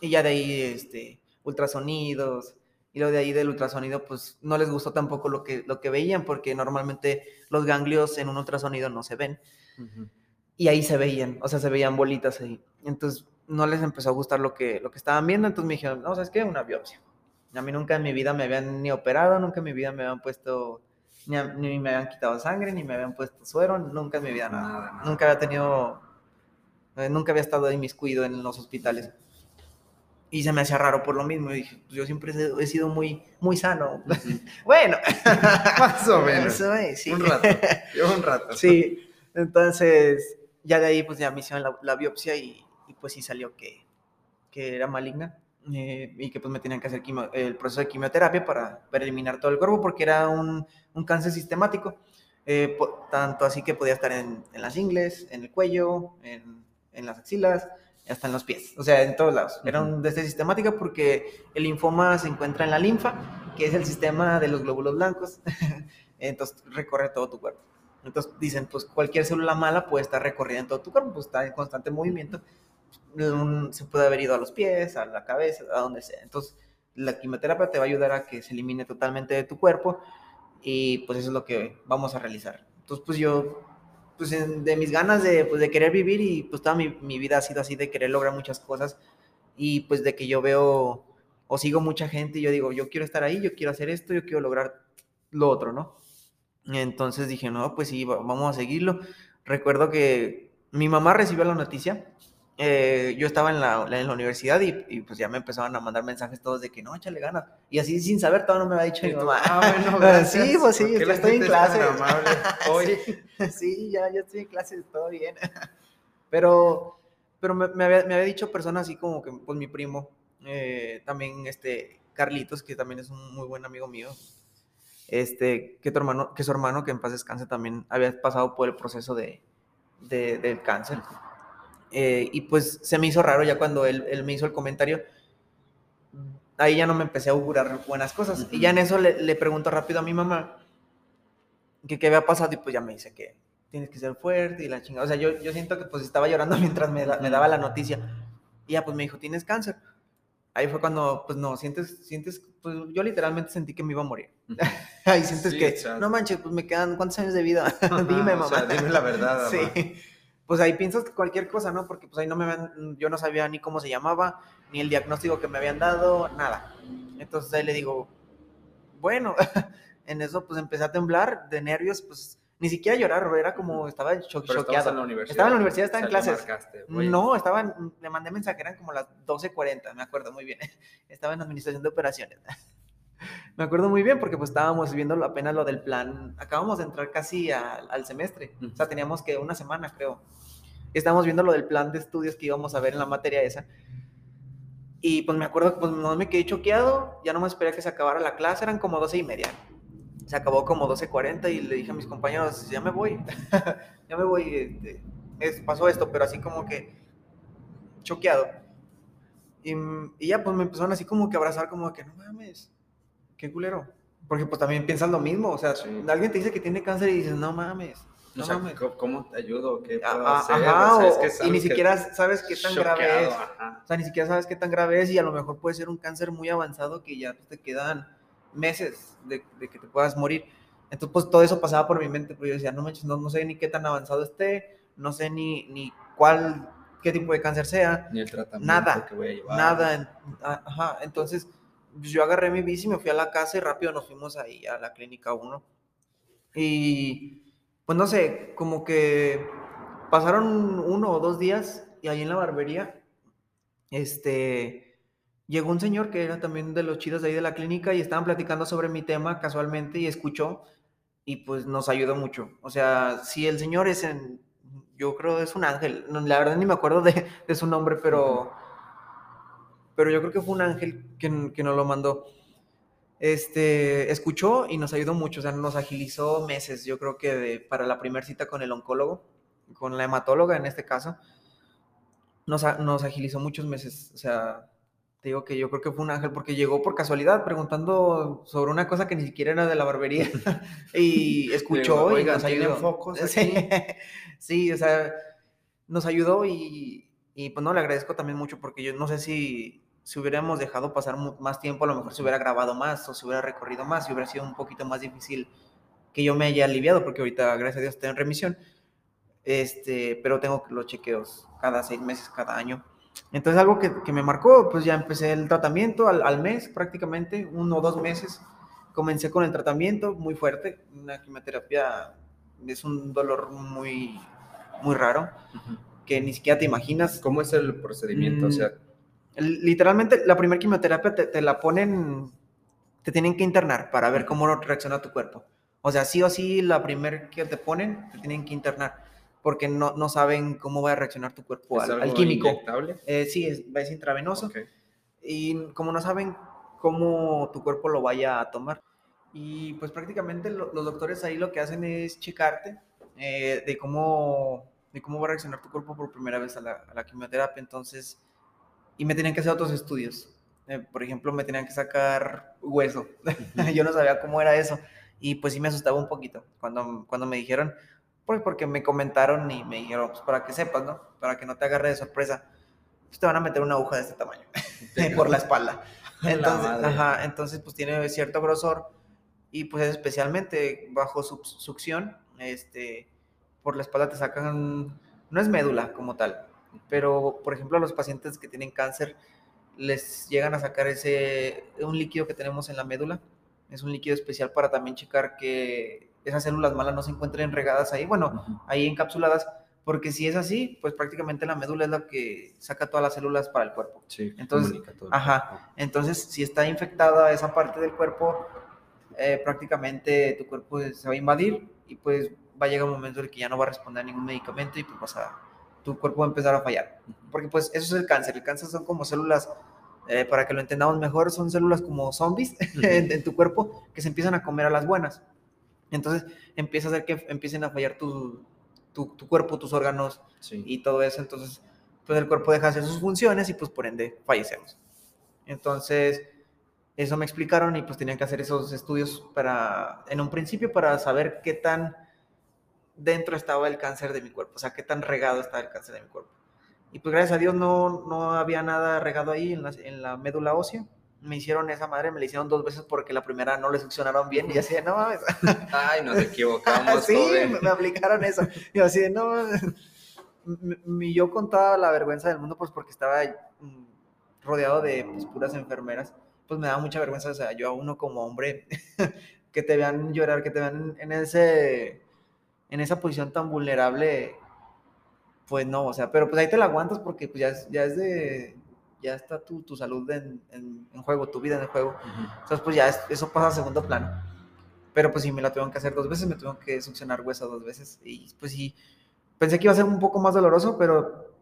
[0.00, 2.54] Y ya de ahí, este, ultrasonidos.
[2.98, 5.90] Y lo de ahí del ultrasonido, pues no les gustó tampoco lo que, lo que
[5.90, 9.40] veían, porque normalmente los ganglios en un ultrasonido no se ven.
[10.56, 12.60] Y ahí se veían, o sea, se veían bolitas ahí.
[12.84, 16.02] Entonces no les empezó a gustar lo que, lo que estaban viendo, entonces me dijeron,
[16.02, 16.42] no, ¿sabes qué?
[16.42, 17.00] Una biopsia.
[17.54, 20.02] A mí nunca en mi vida me habían ni operado, nunca en mi vida me
[20.02, 20.82] habían puesto,
[21.26, 24.32] ni, a- ni me habían quitado sangre, ni me habían puesto suero, nunca en mi
[24.32, 24.68] vida nada.
[24.68, 25.04] Nada, nada.
[25.04, 26.00] Nunca había tenido,
[26.96, 29.10] eh, nunca había estado inmiscuido en los hospitales.
[30.30, 31.50] Y se me hacía raro por lo mismo.
[31.52, 34.02] Y dije, pues yo siempre he sido- muy, muy sano.
[34.64, 34.96] Bueno,
[35.78, 36.54] Más o menos.
[36.54, 37.10] eso es, sí.
[37.12, 37.48] Un rato.
[37.94, 38.56] Llevo un rato.
[38.56, 43.12] Sí, entonces ya de ahí pues ya me hicieron la, la biopsia y, y, pues
[43.14, 43.86] sí salió que,
[44.50, 45.38] que era maligna
[45.72, 49.04] eh, y que pues me tenían que hacer quimio- el proceso de quimioterapia para, para
[49.04, 51.96] eliminar todo el cuerpo porque era un, un cáncer sistemático,
[52.44, 52.76] eh,
[53.10, 57.18] tanto así que podía estar en, en las ingles, en el cuello, en, en las
[57.18, 57.68] axilas,
[58.08, 59.60] hasta en los pies, o sea, en todos lados.
[59.64, 63.14] Era un de este sistemática porque el linfoma se encuentra en la linfa,
[63.56, 65.40] que es el sistema de los glóbulos blancos,
[66.18, 67.60] entonces recorre todo tu cuerpo.
[68.04, 71.46] Entonces dicen, pues cualquier célula mala puede estar recorrida en todo tu cuerpo, pues está
[71.46, 72.40] en constante movimiento.
[73.70, 76.22] Se puede haber ido a los pies, a la cabeza, a donde sea.
[76.22, 76.56] Entonces,
[76.94, 80.00] la quimioterapia te va a ayudar a que se elimine totalmente de tu cuerpo
[80.62, 82.66] y pues eso es lo que vamos a realizar.
[82.80, 83.62] Entonces, pues yo,
[84.18, 87.38] pues de mis ganas de, pues, de querer vivir y pues toda mi, mi vida
[87.38, 88.98] ha sido así, de querer lograr muchas cosas
[89.56, 91.04] y pues de que yo veo
[91.48, 94.14] o sigo mucha gente y yo digo, yo quiero estar ahí, yo quiero hacer esto,
[94.14, 94.82] yo quiero lograr
[95.30, 95.96] lo otro, ¿no?
[96.66, 99.00] Entonces dije, no, pues sí, va- vamos a seguirlo.
[99.44, 102.14] Recuerdo que mi mamá recibió la noticia.
[102.60, 105.80] Eh, yo estaba en la, en la universidad y, y, pues ya me empezaban a
[105.80, 107.44] mandar mensajes todos de que no, échale ganas.
[107.70, 109.38] Y así sin saber, todavía no me había dicho mi mamá.
[109.44, 111.82] Ah, bueno, Sí, pues sí, ¿Por qué ya la estoy en clases.
[111.82, 112.30] amable?
[112.72, 115.36] Oye, sí, ya, ya estoy en clases, todo bien.
[116.30, 117.00] Pero,
[117.40, 120.10] pero me, me había, me había dicho personas así como que, pues mi primo,
[120.44, 124.10] eh, también este Carlitos, que también es un muy buen amigo mío,
[125.06, 128.68] este, que, tu hermano, que su hermano, que en paz descanse, también había pasado por
[128.68, 129.40] el proceso de,
[130.00, 130.98] de- del cáncer.
[131.92, 135.02] Eh, y pues se me hizo raro ya cuando él, él me hizo el comentario.
[136.56, 138.46] Ahí ya no me empecé a augurar buenas cosas.
[138.50, 140.58] Y ya en eso le, le pregunto rápido a mi mamá
[141.86, 143.36] que qué había pasado y pues ya me dice que
[143.70, 145.04] tienes que ser fuerte y la chingada.
[145.04, 147.98] O sea, yo, yo siento que pues estaba llorando mientras me, me daba la noticia.
[148.66, 149.76] Y ya pues me dijo, tienes cáncer.
[150.54, 154.04] Ahí fue cuando, pues no, sientes, sientes, pues yo literalmente sentí que me iba a
[154.04, 154.30] morir.
[155.04, 157.72] Ahí sientes Sí, que, o no manches, pues me quedan, ¿cuántos años de vida?
[158.08, 158.48] Dime, o mamá.
[158.48, 159.70] sea, dime la verdad, mamá.
[159.74, 159.94] Sí.
[160.48, 161.86] Pues ahí piensas que cualquier cosa, ¿no?
[161.86, 164.40] Porque pues ahí no me habían, yo no sabía ni cómo se llamaba,
[164.72, 166.74] ni el diagnóstico que me habían dado, nada.
[167.18, 168.08] Entonces ahí le digo,
[168.98, 169.36] bueno,
[170.06, 174.18] en eso pues empecé a temblar de nervios, pues ni siquiera llorar, era como, estaba
[174.20, 174.88] cho- pero choqueado.
[174.88, 175.32] en la universidad.
[175.32, 176.38] Estaba en la universidad, estaba en clases.
[176.38, 180.58] marcaste, No, estaba, le mandé mensaje, eran como las 12.40, me acuerdo muy bien.
[181.10, 182.38] Estaba en administración de operaciones.
[183.56, 187.10] Me acuerdo muy bien porque pues estábamos viendo apenas lo del plan, acabamos de entrar
[187.10, 190.20] casi al, al semestre, o sea, teníamos que una semana creo.
[190.94, 193.66] Estábamos viendo lo del plan de estudios que íbamos a ver en la materia esa.
[195.00, 197.74] Y pues me acuerdo que pues no me quedé choqueado, ya no me esperé a
[197.74, 199.48] que se acabara la clase, eran como 12 y media.
[200.26, 203.18] Se acabó como 12.40 y le dije a mis compañeros, ya me voy,
[204.08, 205.02] ya me voy, este,
[205.40, 206.96] es- pasó esto, pero así como que
[208.02, 208.46] choqueado.
[209.62, 209.74] Y,
[210.18, 212.72] y ya pues me empezaron así como que a abrazar, como que no mames,
[213.38, 213.86] qué culero.
[214.28, 215.88] Porque pues también piensas lo mismo, o sea, Sí.
[216.06, 218.74] alguien te dice que tiene cáncer y dices, no mames, no o sea, mames.
[218.78, 219.82] ¿cómo- ¿cómo te ayudo?
[219.82, 220.56] ¿Qué puedo Ah, hacer?
[220.56, 223.32] ajá, O sea, es o- que y ni siquiera sabes qué tan grave es.
[223.32, 223.80] ajá.
[223.82, 225.88] O sea, ni siquiera sabes qué tan grave es y a lo mejor puede ser
[225.88, 228.06] un cáncer muy avanzado que ya te quedan
[228.52, 230.44] meses de, de que te puedas morir.
[230.90, 233.30] Entonces, pues todo eso pasaba por mi mente, pero yo decía, no manches, no, no
[233.30, 236.68] sé ni qué tan avanzado esté, no sé ni, ni cuál,
[237.02, 239.56] qué tipo de cáncer sea, Ni el tratamiento Nada, que voy a llevar.
[239.56, 240.20] nada.
[240.42, 241.57] Ajá, entonces pues,
[242.00, 244.78] yo agarré mi bici, me fui a la casa y rápido nos fuimos ahí a
[244.78, 245.62] la clínica 1.
[246.54, 247.54] Y
[247.86, 249.46] pues no sé, como que
[250.10, 253.00] pasaron uno o dos días y ahí en la barbería,
[253.90, 254.98] este,
[255.46, 258.00] llegó un señor que era también de los chidos de ahí de la clínica y
[258.00, 260.62] estaban platicando sobre mi tema casualmente y escuchó
[261.24, 262.50] y pues nos ayudó mucho.
[262.62, 264.40] O sea, si el Señor es en,
[264.96, 268.52] yo creo es un ángel, la verdad ni me acuerdo de, de su nombre, pero,
[269.98, 272.26] pero yo creo que fue un ángel que, que nos lo mandó.
[273.18, 277.84] Este, escuchó y nos ayudó mucho, o sea, nos agilizó meses, yo creo que para
[277.84, 279.24] la primera cita con el oncólogo,
[279.74, 281.16] con la hematóloga en este caso,
[282.46, 284.70] nos, nos agilizó muchos meses, o sea,
[285.20, 288.70] te digo que yo creo que fue un ángel porque llegó por casualidad preguntando sobre
[288.70, 290.30] una cosa que ni siquiera era de la barbería
[290.94, 292.76] y escuchó y nos ayudó.
[292.76, 293.52] Focos sí,
[294.38, 295.12] sí, o sea,
[295.88, 299.87] nos ayudó y, y, pues no, le agradezco también mucho porque yo no sé si,
[300.08, 303.26] si hubiéramos dejado pasar más tiempo, a lo mejor se hubiera grabado más o se
[303.26, 305.48] hubiera recorrido más y hubiera sido un poquito más difícil
[306.14, 308.58] que yo me haya aliviado porque ahorita, gracias a Dios, estoy en remisión.
[309.44, 312.82] Este, pero tengo los chequeos cada seis meses, cada año
[313.32, 317.46] entonces algo que, que, me marcó, pues ya empecé el tratamiento al, al, mes prácticamente,
[317.52, 318.40] uno o dos meses.
[318.94, 322.14] Comencé con el tratamiento muy fuerte, una quimioterapia
[322.66, 324.18] es un dolor muy,
[324.82, 325.28] muy raro,
[326.06, 327.20] que ni siquiera te imaginas.
[327.20, 328.46] ¿Cómo es el procedimiento?
[328.46, 328.87] o sea, mm,
[329.38, 332.30] literalmente la primera quimioterapia te, te, la ponen,
[333.02, 335.44] te tienen que internar para ver cómo reacciona tu cuerpo.
[335.82, 339.08] O sea, sí o sí, la primera que te ponen, te tienen que internar
[339.42, 342.60] porque no, no saben cómo va a reaccionar tu cuerpo al, al, químico.
[343.06, 344.50] Eh, sí, es, es intravenoso.
[345.22, 346.36] Y como no saben
[346.78, 348.82] cómo tu cuerpo lo vaya a tomar.
[349.32, 352.78] Y pues prácticamente los doctores ahí lo que hacen es checarte
[353.16, 356.84] eh, de, cómo, de cómo va a reaccionar tu cuerpo por primera vez a la,
[356.86, 357.60] a la quimioterapia.
[357.60, 358.18] Entonces,
[358.98, 360.28] y me tenían que hacer otros estudios.
[360.66, 363.08] Eh, por ejemplo, me tenían que sacar hueso.
[363.74, 364.78] Yo no sabía cómo era eso.
[365.20, 367.74] Y pues sí me asustaba un poquito cuando, cuando me dijeron,
[368.26, 371.00] pues porque me comentaron y me dijeron, pues para que sepas, ¿no?
[371.18, 372.44] Para que no te agarre de sorpresa,
[373.08, 374.42] pues te van a meter una aguja de este tamaño
[375.16, 375.82] por la espalda.
[376.22, 378.90] Entonces, ajá, entonces, pues tiene cierto grosor
[379.52, 383.08] y pues especialmente bajo succión, este,
[383.62, 384.98] por la espalda te sacan,
[385.30, 386.47] no es médula como tal,
[386.88, 389.16] pero por ejemplo a los pacientes que tienen cáncer
[389.76, 393.20] les llegan a sacar ese, un líquido que tenemos en la médula,
[393.70, 397.92] es un líquido especial para también checar que esas células malas no se encuentren regadas
[397.92, 399.46] ahí, bueno, ahí encapsuladas,
[399.84, 403.48] porque si es así, pues prácticamente la médula es la que saca todas las células
[403.48, 404.02] para el cuerpo.
[404.08, 408.46] Sí, entonces, ajá, entonces si está infectada esa parte del cuerpo,
[409.16, 413.20] eh, prácticamente tu cuerpo se va a invadir y pues va a llegar un momento
[413.20, 415.38] en el que ya no va a responder a ningún medicamento y pues vas a,
[415.94, 416.98] tu cuerpo va a empezar a fallar.
[417.30, 419.48] Porque pues eso es el cáncer, el cáncer son como células
[420.08, 424.08] eh, para que lo entendamos mejor, son células como zombies en, tu cuerpo que se
[424.08, 425.22] empiezan a comer a las buenas.
[425.90, 428.44] Entonces empieza a hacer que empiecen a fallar tu,
[428.92, 430.20] tu, cuerpo, tus órganos
[430.50, 431.20] y todo eso.
[431.20, 431.62] Entonces,
[432.06, 434.76] pues el cuerpo deja de hacer sus funciones y pues por ende fallecemos.
[435.46, 436.22] Entonces,
[436.96, 440.98] eso me explicaron y pues tenían que hacer esos estudios para, en un principio, para
[440.98, 441.96] saber qué tan
[442.98, 445.94] dentro estaba el cáncer de mi cuerpo, o sea, qué tan regado estaba el cáncer
[445.94, 446.30] de mi cuerpo.
[446.92, 450.16] Y pues gracias a Dios no, no había nada regado ahí en la, en la
[450.16, 450.86] médula ósea
[451.20, 454.28] me hicieron esa madre, me la hicieron dos veces porque la primera no le succionaron
[454.28, 455.20] bien y así de, no mames.
[455.72, 457.04] Ay, nos equivocamos.
[457.06, 457.18] sí,
[457.60, 458.46] me, aplicaron eso.
[458.72, 459.32] Y así de, no,
[460.84, 463.22] mi, yo contaba la vergüenza del mundo pues porque estaba
[463.60, 463.86] mm,
[464.42, 466.14] rodeado de pues, puras enfermeras.
[466.46, 468.66] Pues me daba mucha vergüenza, o sea, yo a uno como hombre,
[469.52, 472.00] que te vean llorar, que te vean en ese,
[472.70, 474.36] en esa posición tan vulnerable,
[475.46, 477.96] pues no, o sea, pero pues ahí te la aguantas porque pues ya ya es
[477.96, 478.58] de
[479.02, 481.94] ya está tu, tu salud en, en, juego, tu vida en el juego.
[482.42, 484.10] Entonces, pues ya eso pasa a segundo plano.
[484.92, 487.46] Pero pues sí, me la tuvieron que hacer dos veces, me tuvieron que succionar hueso
[487.46, 488.00] dos veces.
[488.02, 488.74] Y pues sí,
[489.38, 491.32] pensé que iba a ser un poco más doloroso, pero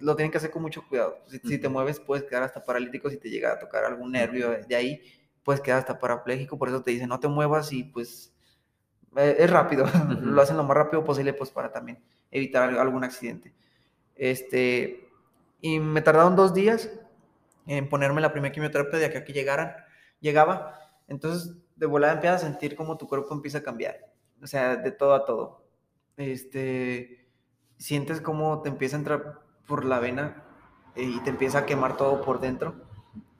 [0.00, 1.18] lo tienen que hacer con mucho cuidado.
[1.28, 3.08] Si, te mueves, puedes quedar hasta paralítico.
[3.08, 5.00] Si te llega a tocar algún nervio de ahí,
[5.44, 6.58] puedes quedar hasta parapléjico.
[6.58, 8.34] Por eso te dicen, no te muevas y pues
[9.16, 9.86] es rápido.
[10.20, 13.54] lo hacen lo más rápido posible, pues para también evitar algún accidente.
[14.14, 15.08] Este,
[15.60, 16.90] y me tardaron dos días
[17.66, 19.74] en ponerme la primera quimioterapia de que llegaran,
[20.20, 20.78] llegaba.
[21.08, 23.96] Entonces, de volada empiezas a sentir como tu cuerpo empieza a cambiar.
[24.42, 25.64] O sea, de todo a todo.
[26.16, 27.28] Este,
[27.78, 30.44] sientes como te empieza a entrar por la vena
[30.94, 32.85] eh, y te empieza a quemar todo por dentro.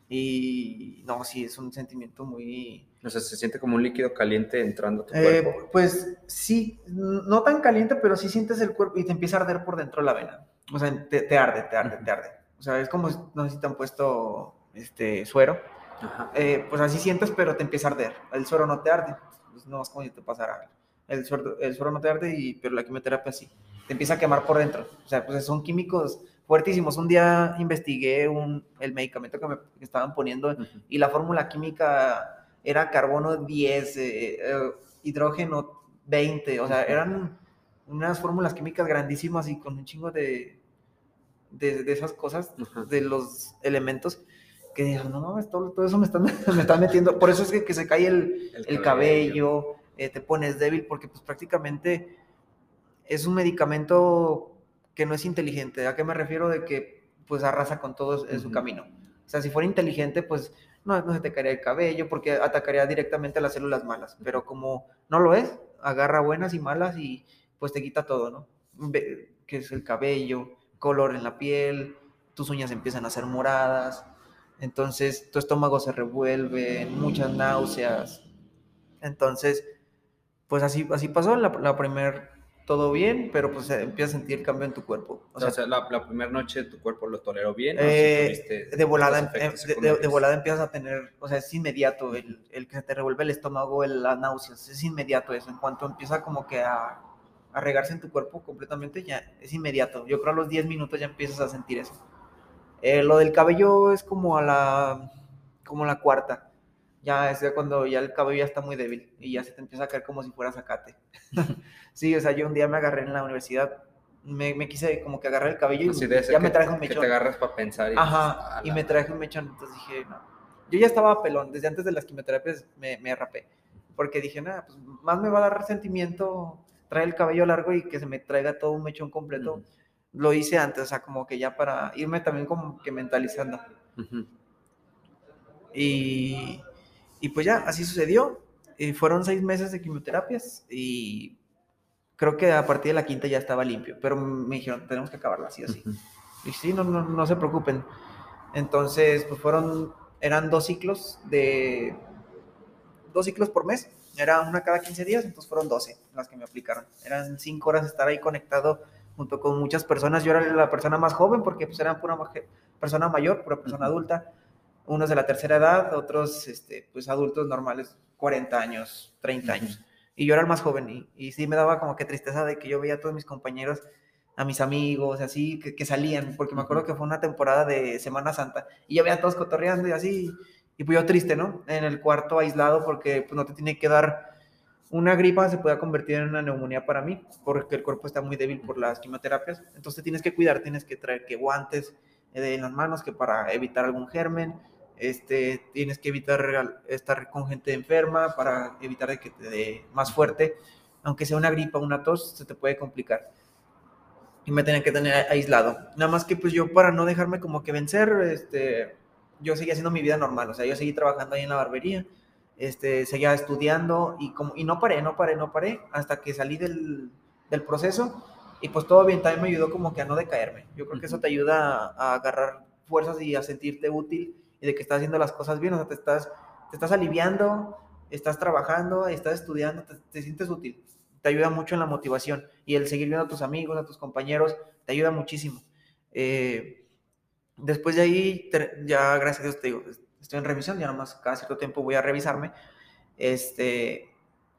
[0.08, 2.88] Y no, sí, es un sentimiento muy...
[3.04, 5.68] O sea, se siente como un líquido caliente entrando a tu eh, cuerpo.
[5.72, 9.64] Pues sí, no tan caliente, pero sí sientes el cuerpo y te empieza a arder
[9.64, 12.30] por dentro la vena o sea, te, arde, te arde, te arde.
[12.58, 15.60] O sea, es como, no sé si te han puesto este, suero.
[16.34, 18.14] Eh, pues así sientes, pero te empieza a arder.
[18.32, 19.14] El suero no te arde.
[19.52, 20.70] Pues no es como si te pasara
[21.08, 23.48] El suero, el suero no te arde, y, pero la quimioterapia sí.
[23.86, 24.86] Te empieza a quemar por dentro.
[25.04, 26.96] O sea, pues son químicos fuertísimos.
[26.96, 30.56] Un día investigué un, el medicamento que me estaban poniendo
[30.88, 35.70] y la fórmula química era carbono 10, eh, eh, hidrógeno
[36.06, 37.38] 20, o sea, eran
[37.86, 40.58] unas fórmulas químicas grandísimas y con un chingo de,
[41.50, 42.54] de, de esas cosas,
[42.88, 44.20] de los elementos,
[44.74, 47.18] que dices, no mames, todo, todo eso me están, me están metiendo.
[47.18, 51.08] Por eso es que, que se cae el, el cabello, eh, te pones débil, porque
[51.08, 52.16] pues prácticamente
[53.04, 54.55] es un medicamento
[54.96, 55.86] que no es inteligente.
[55.86, 56.48] ¿A qué me refiero?
[56.48, 58.84] De que pues arrasa con todo en su camino.
[58.84, 60.52] O sea, si fuera inteligente, pues
[60.84, 64.16] no, no se te caería el cabello porque atacaría directamente a las células malas.
[64.24, 67.26] Pero como no lo es, agarra buenas y malas y
[67.58, 68.48] pues te quita todo, ¿no?
[69.46, 71.96] Que es el cabello, color en la piel,
[72.34, 74.06] tus uñas empiezan a ser moradas,
[74.60, 78.22] entonces tu estómago se revuelve, muchas náuseas.
[79.00, 79.64] Entonces,
[80.46, 82.35] pues así, así pasó, la, la primer
[82.66, 85.22] todo bien, pero pues empiezas a sentir cambio en tu cuerpo.
[85.32, 87.78] O sea, la, la primera noche tu cuerpo lo toleró bien.
[87.78, 90.10] ¿o sí Eh, tuviste de volada, em- de- de, de secundarios?
[90.10, 93.30] volada empiezas a tener, o sea, es inmediato, el, el que se te revuelve el
[93.30, 96.98] estómago, el- las náuseas, es inmediato eso, en cuanto empieza como que a,
[97.52, 100.98] a regarse en tu cuerpo completamente, ya es inmediato, yo creo a los 10 minutos
[100.98, 101.94] ya empiezas a sentir eso.
[102.82, 105.10] Eh, lo del cabello es como a la,
[105.64, 106.50] como la cuarta,
[107.06, 109.84] ya es cuando ya el cabello ya está muy débil y ya se te empieza
[109.84, 110.96] a caer como si fuera zacate.
[111.92, 113.84] sí, o sea, yo un día me agarré en la universidad,
[114.24, 116.80] me, me quise como que agarrar el cabello y de ya que, me traje un
[116.80, 117.00] que mechón.
[117.00, 117.92] te agarras para pensar.
[117.92, 120.20] Y, Ajá, y me traje un mechón, entonces dije, no.
[120.68, 123.46] Yo ya estaba pelón, desde antes de las quimioterapias me, me rapé,
[123.94, 127.88] porque dije, nada, pues más me va a dar resentimiento traer el cabello largo y
[127.88, 129.54] que se me traiga todo un mechón completo.
[129.54, 129.64] Ujú.
[130.12, 133.60] Lo hice antes, o sea, como que ya para irme también como que mentalizando.
[133.96, 134.26] Ujú.
[135.72, 136.60] Y,
[137.20, 138.40] y pues ya, así sucedió.
[138.78, 141.38] Y fueron seis meses de quimioterapias y
[142.16, 145.16] creo que a partir de la quinta ya estaba limpio, pero me dijeron, tenemos que
[145.16, 145.82] acabarla así o así.
[146.44, 147.84] Y sí, no, no, no se preocupen.
[148.54, 151.96] Entonces, pues fueron, eran dos ciclos de,
[153.12, 153.90] dos ciclos por mes.
[154.16, 156.86] Era una cada 15 días, entonces fueron 12 las que me aplicaron.
[157.04, 158.82] Eran cinco horas estar ahí conectado
[159.16, 160.24] junto con muchas personas.
[160.24, 162.16] Yo era la persona más joven porque pues era pura
[162.80, 164.32] persona mayor, pura persona adulta.
[164.86, 169.80] Unos de la tercera edad, otros este, pues adultos normales, 40 años, 30 años.
[170.14, 172.58] Y yo era el más joven y, y sí me daba como que tristeza de
[172.58, 173.82] que yo veía a todos mis compañeros,
[174.36, 177.98] a mis amigos, así, que, que salían, porque me acuerdo que fue una temporada de
[177.98, 180.30] Semana Santa y yo veía a todos cotorreando y así,
[180.76, 181.62] y pues yo triste, ¿no?
[181.66, 184.36] En el cuarto aislado porque pues no te tiene que dar
[184.90, 188.36] una gripa, se puede convertir en una neumonía para mí, porque el cuerpo está muy
[188.36, 191.94] débil por las quimioterapias, entonces tienes que cuidar, tienes que traer que guantes
[192.34, 194.54] eh, en las manos, que para evitar algún germen,
[194.98, 200.12] este, tienes que evitar estar con gente enferma para evitar de que te dé más
[200.12, 200.56] fuerte,
[201.02, 203.30] aunque sea una gripa, una tos, se te puede complicar.
[204.44, 205.78] Y me tenía que tener aislado.
[205.96, 208.96] Nada más que pues yo para no dejarme como que vencer, este,
[209.40, 212.06] yo seguía haciendo mi vida normal, o sea, yo seguí trabajando ahí en la barbería,
[212.56, 216.56] este, seguía estudiando y, como, y no paré, no paré, no paré, hasta que salí
[216.56, 217.10] del,
[217.50, 218.24] del proceso
[218.62, 220.66] y pues todo bien, también me ayudó como que a no decaerme.
[220.74, 224.66] Yo creo que eso te ayuda a, a agarrar fuerzas y a sentirte útil y
[224.66, 226.28] de que estás haciendo las cosas bien, o sea, te estás,
[226.70, 227.76] te estás aliviando,
[228.10, 230.82] estás trabajando, estás estudiando, te, te sientes útil.
[231.22, 233.98] Te ayuda mucho en la motivación y el seguir viendo a tus amigos, a tus
[233.98, 235.62] compañeros, te ayuda muchísimo.
[236.12, 236.86] Eh,
[237.56, 239.82] después de ahí, ter- ya gracias a Dios te digo,
[240.20, 242.52] estoy en revisión, ya nomás cada cierto tiempo voy a revisarme.
[243.16, 244.08] Este,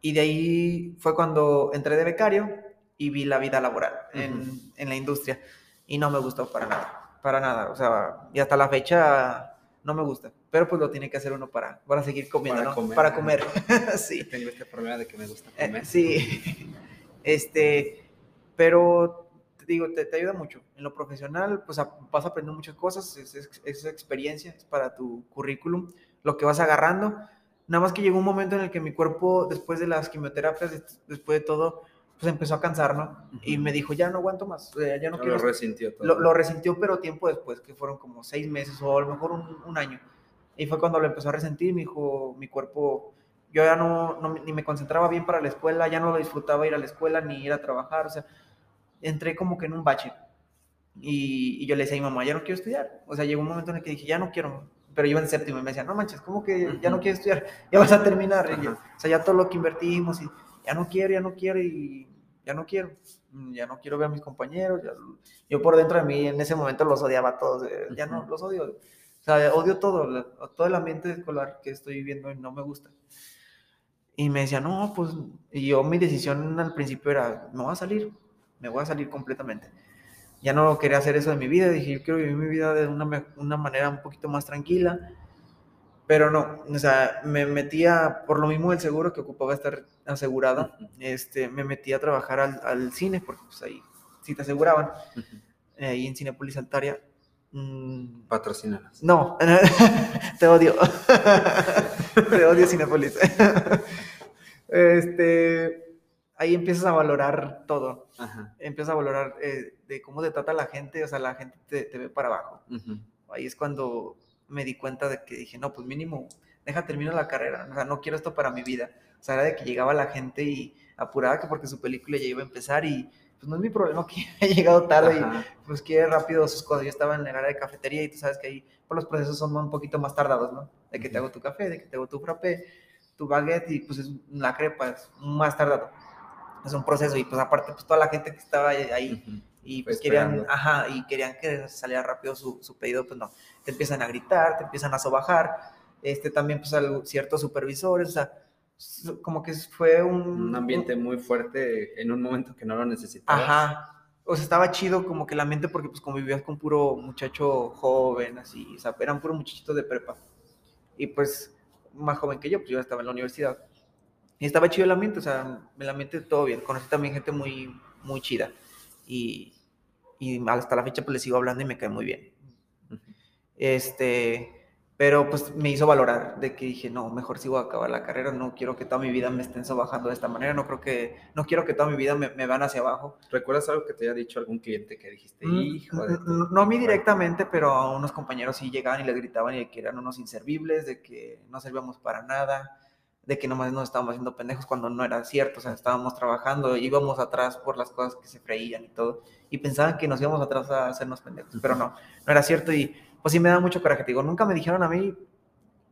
[0.02, 2.50] y de ahí fue cuando entré de becario
[2.98, 4.52] y vi la vida laboral en, Ujú.
[4.78, 5.40] en la industria
[5.86, 9.57] y no me gustó para nada, para nada, o sea, y hasta la fecha
[9.88, 12.70] no me gusta, pero pues lo tiene que hacer uno para, para seguir comiendo, Para
[12.72, 12.76] ¿no?
[12.76, 12.96] comer.
[12.96, 13.44] Para comer,
[13.98, 14.26] sí.
[14.26, 15.86] Tengo este problema de que me gusta Eh, comer.
[15.86, 16.76] sí,
[17.24, 18.04] este,
[18.58, 20.62] pero te digo, te, te ayuda mucho.
[20.76, 24.66] En lo profesional, pues a- vas a aprender muchas cosas, es, es- es experiencia, es
[24.66, 25.92] para tu currículum,
[26.24, 27.18] lo que vas agarrando.
[27.68, 30.72] Nada más que llegó un momento en el que mi cuerpo, después de las quimioterapias,
[30.72, 31.84] des- después de todo,
[32.20, 33.18] pues empezó a cansar, ¿no?
[33.44, 36.08] Y me dijo, ya no aguanto más, sea, ya no No quiero lo resintió todo.
[36.08, 39.32] lo, lo resintió, pero tiempo después, que fueron como seis meses o a lo mejor
[39.32, 40.00] un, un año.
[40.58, 43.14] Y fue cuando lo empezó a resentir, me dijo, mi cuerpo,
[43.54, 46.66] yo ya no, no- ni me concentraba bien para la escuela, ya no lo disfrutaba
[46.66, 48.26] ir a la escuela ni ir a trabajar, o sea,
[49.02, 50.12] entré como que en un bache.
[51.00, 53.04] Y, y yo le decía a mi mamá, ya no quiero estudiar.
[53.06, 54.64] O sea, llegó un momento en el que dije, ya no quiero.
[54.96, 57.46] Pero iba en séptimo y me decía, no manches, ¿cómo que ya no quieres estudiar?
[57.72, 58.60] Ya vas a terminar.
[58.62, 60.30] Yo, o sea, ya todo lo que invertimos y
[60.68, 62.08] ya no quiero, ya no quiero y
[62.46, 62.92] ya no quiero.
[63.32, 64.82] Mm, Ya no quiero ver a mis compañeros.
[64.84, 64.94] ya-
[65.50, 67.64] yo por dentro de mí en ese momento los odiaba a todos.
[67.72, 68.64] eh, Ya no, los odio.
[69.22, 72.90] O sea, odio todo, todo el ambiente escolar que estoy viviendo y no me gusta.
[74.16, 75.12] Y me decía, no, pues,
[75.52, 78.12] y yo mi decisión al principio era, me voy a salir,
[78.60, 79.70] me voy a salir completamente.
[80.42, 82.88] Ya no quería hacer eso de mi vida, dije, yo quiero vivir mi vida de
[82.88, 85.00] una, una manera un poquito más tranquila.
[86.08, 90.72] Pero no, o sea, me metía, por lo mismo del seguro que ocupaba estar asegurado,
[90.80, 90.90] Ujú.
[91.00, 93.82] este, me metí a trabajar al, al cine, porque pues ahí
[94.24, 94.90] sí te aseguraban,
[95.76, 97.02] eh, ahí en Cinepolis Altaria.
[97.52, 99.04] Mm, Patrocínanos.
[99.04, 99.38] no,
[100.40, 100.76] te odio.
[102.30, 103.18] te odio Cinepolis.
[104.68, 105.98] este,
[106.36, 108.08] ahí empiezas a valorar todo.
[108.18, 108.56] Ajá.
[108.60, 111.84] Empiezas a valorar eh, de cómo te trata la gente, o sea, la gente te,
[111.84, 112.62] te ve para abajo.
[113.30, 114.18] Ahí es cuando
[114.48, 116.28] me di cuenta de que dije, no, pues mínimo,
[116.66, 118.92] deja termino la carrera, o sea, no quiero esto para mi vida.
[119.20, 122.26] O sea, era de que llegaba la gente y apurada que porque su película ya
[122.26, 125.82] iba a empezar y pues no es mi problema que haya llegado tarde y pues
[125.82, 126.84] quiere rápido sus cosas.
[126.84, 129.38] Yo estaba en el área de cafetería y tú sabes que ahí pues, los procesos
[129.38, 130.70] son un poquito más tardados, ¿no?
[130.92, 132.66] De que te hago tu café, de que te hago tu frappé,
[133.16, 135.90] tu baguette y pues es la crepa, es más tardado.
[136.66, 139.44] Es un proceso y pues aparte pues toda la gente que estaba ahí-.
[139.70, 143.30] Y pues querían, ajá, y querían que saliera rápido su, su pedido, pues no,
[143.66, 145.58] te empiezan a gritar, te empiezan a sobajar,
[146.02, 148.32] este también pues ciertos supervisores, o sea,
[149.22, 150.22] como que fue un...
[150.22, 153.44] Un ambiente muy fuerte en un momento que no lo necesitabas.
[153.44, 154.08] Ajá.
[154.24, 158.38] O sea, estaba chido como que el ambiente porque pues convivías con puro muchacho joven,
[158.38, 160.16] así, o sea, eran puro muchachitos de prepa.
[160.98, 161.54] Y pues
[161.94, 163.58] más joven que yo, pues yo estaba en la universidad.
[164.40, 166.62] Y estaba chido el ambiente, o sea, el ambiente todo bien.
[166.62, 168.52] Conocí también gente muy, muy chida.
[169.06, 169.57] Y,
[170.20, 172.32] y hasta la fecha pues les sigo hablando y me cae muy bien.
[173.56, 174.54] Este,
[174.98, 178.32] pero pues me hizo valorar de que dije, no, mejor sigo a acabar la carrera,
[178.32, 181.16] no quiero que toda mi vida me estén sobajando de esta manera, no creo que,
[181.36, 183.18] no quiero que toda mi vida me, me van hacia abajo.
[183.32, 186.32] ¿Recuerdas algo que te haya dicho algún cliente que dijiste, Mm, hijo de mm, tu-"?
[186.32, 189.60] mm, No a mí directamente, pero a unos compañeros sí llegaban y les gritaban y
[189.60, 192.80] de que eran unos inservibles, de que no servíamos para nada,
[193.28, 196.78] de que nomás nos estábamos haciendo pendejos cuando no era cierto, o sea, estábamos trabajando,
[196.78, 200.42] íbamos atrás por las cosas que se freían y todo, y pensaban que nos íbamos
[200.42, 203.82] atrás a hacernos pendejos, pero no, no era cierto y pues sí me da mucho
[203.82, 205.14] coraje, digo, nunca me dijeron a mí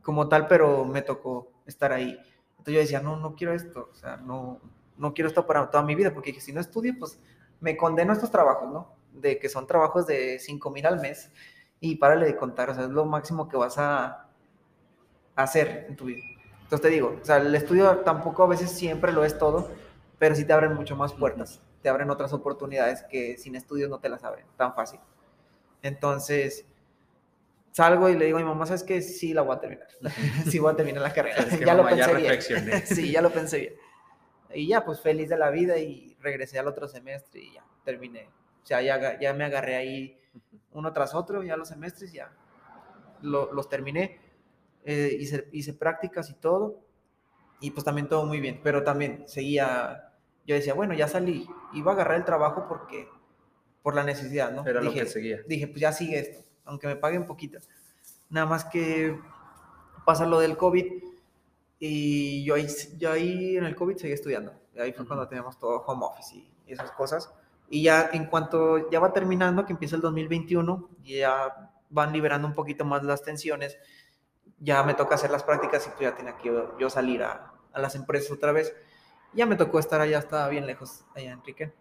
[0.01, 2.17] como tal, pero me tocó estar ahí.
[2.51, 4.61] Entonces yo decía, no, no quiero esto, o sea, no,
[4.95, 7.19] no quiero esto para toda mi vida, porque dije, si no estudio, pues
[7.59, 8.95] me condeno a estos trabajos, ¿no?
[9.11, 11.31] De que son trabajos de 5 mil al mes
[11.81, 14.29] y párale de contar, o sea, es lo máximo que vas a
[15.35, 16.21] hacer en tu vida.
[16.65, 19.69] Entonces te digo, o sea, el estudio tampoco a veces siempre lo es todo,
[20.17, 23.99] pero sí te abren mucho más puertas, te abren otras oportunidades que sin estudios no
[23.99, 24.99] te las abren tan fácil.
[25.83, 26.65] Entonces,
[27.71, 29.01] salgo y le digo a mi mamá, ¿sabes qué?
[29.01, 29.87] Sí, la voy a terminar.
[30.47, 31.43] sí, voy a terminar la carrera.
[31.43, 32.33] Es que, ya lo mamá, ya pensé bien.
[32.33, 32.85] reflexioné.
[32.87, 33.73] sí, ya lo pensé bien.
[34.55, 38.29] Y ya, pues feliz de la vida y regresé al otro semestre y ya terminé.
[38.63, 40.19] O sea, ya, ya me agarré ahí
[40.71, 42.31] uno tras otro, ya los semestres, ya
[43.21, 44.19] lo- los terminé.
[44.85, 46.79] Eh, hice, hice prácticas y todo.
[47.59, 48.61] Y pues también todo muy bien.
[48.63, 50.13] Pero también seguía,
[50.45, 51.47] yo decía, bueno, ya salí.
[51.73, 53.07] Iba a agarrar el trabajo porque,
[53.81, 54.65] por la necesidad, ¿no?
[54.65, 55.39] Era lo dije, que seguía.
[55.47, 57.59] dije, pues ya sigue esto, aunque me paguen poquito.
[58.29, 59.19] Nada más que
[60.05, 60.85] pasa lo del COVID
[61.79, 62.67] y yo ahí,
[62.97, 64.53] yo ahí en el COVID seguí estudiando.
[64.77, 65.07] Ahí fue Ujú.
[65.07, 67.31] cuando teníamos todo home office y esas cosas.
[67.69, 72.47] Y ya en cuanto ya va terminando, que empieza el 2021, y ya van liberando
[72.47, 73.77] un poquito más las tensiones,
[74.65, 77.53] ya me toca hacer las prácticas y pues ya tenía que yo, yo salir a,
[77.71, 78.73] a las empresas otra vez.
[79.33, 81.73] Ya me tocó estar allá, estaba bien lejos, allá en.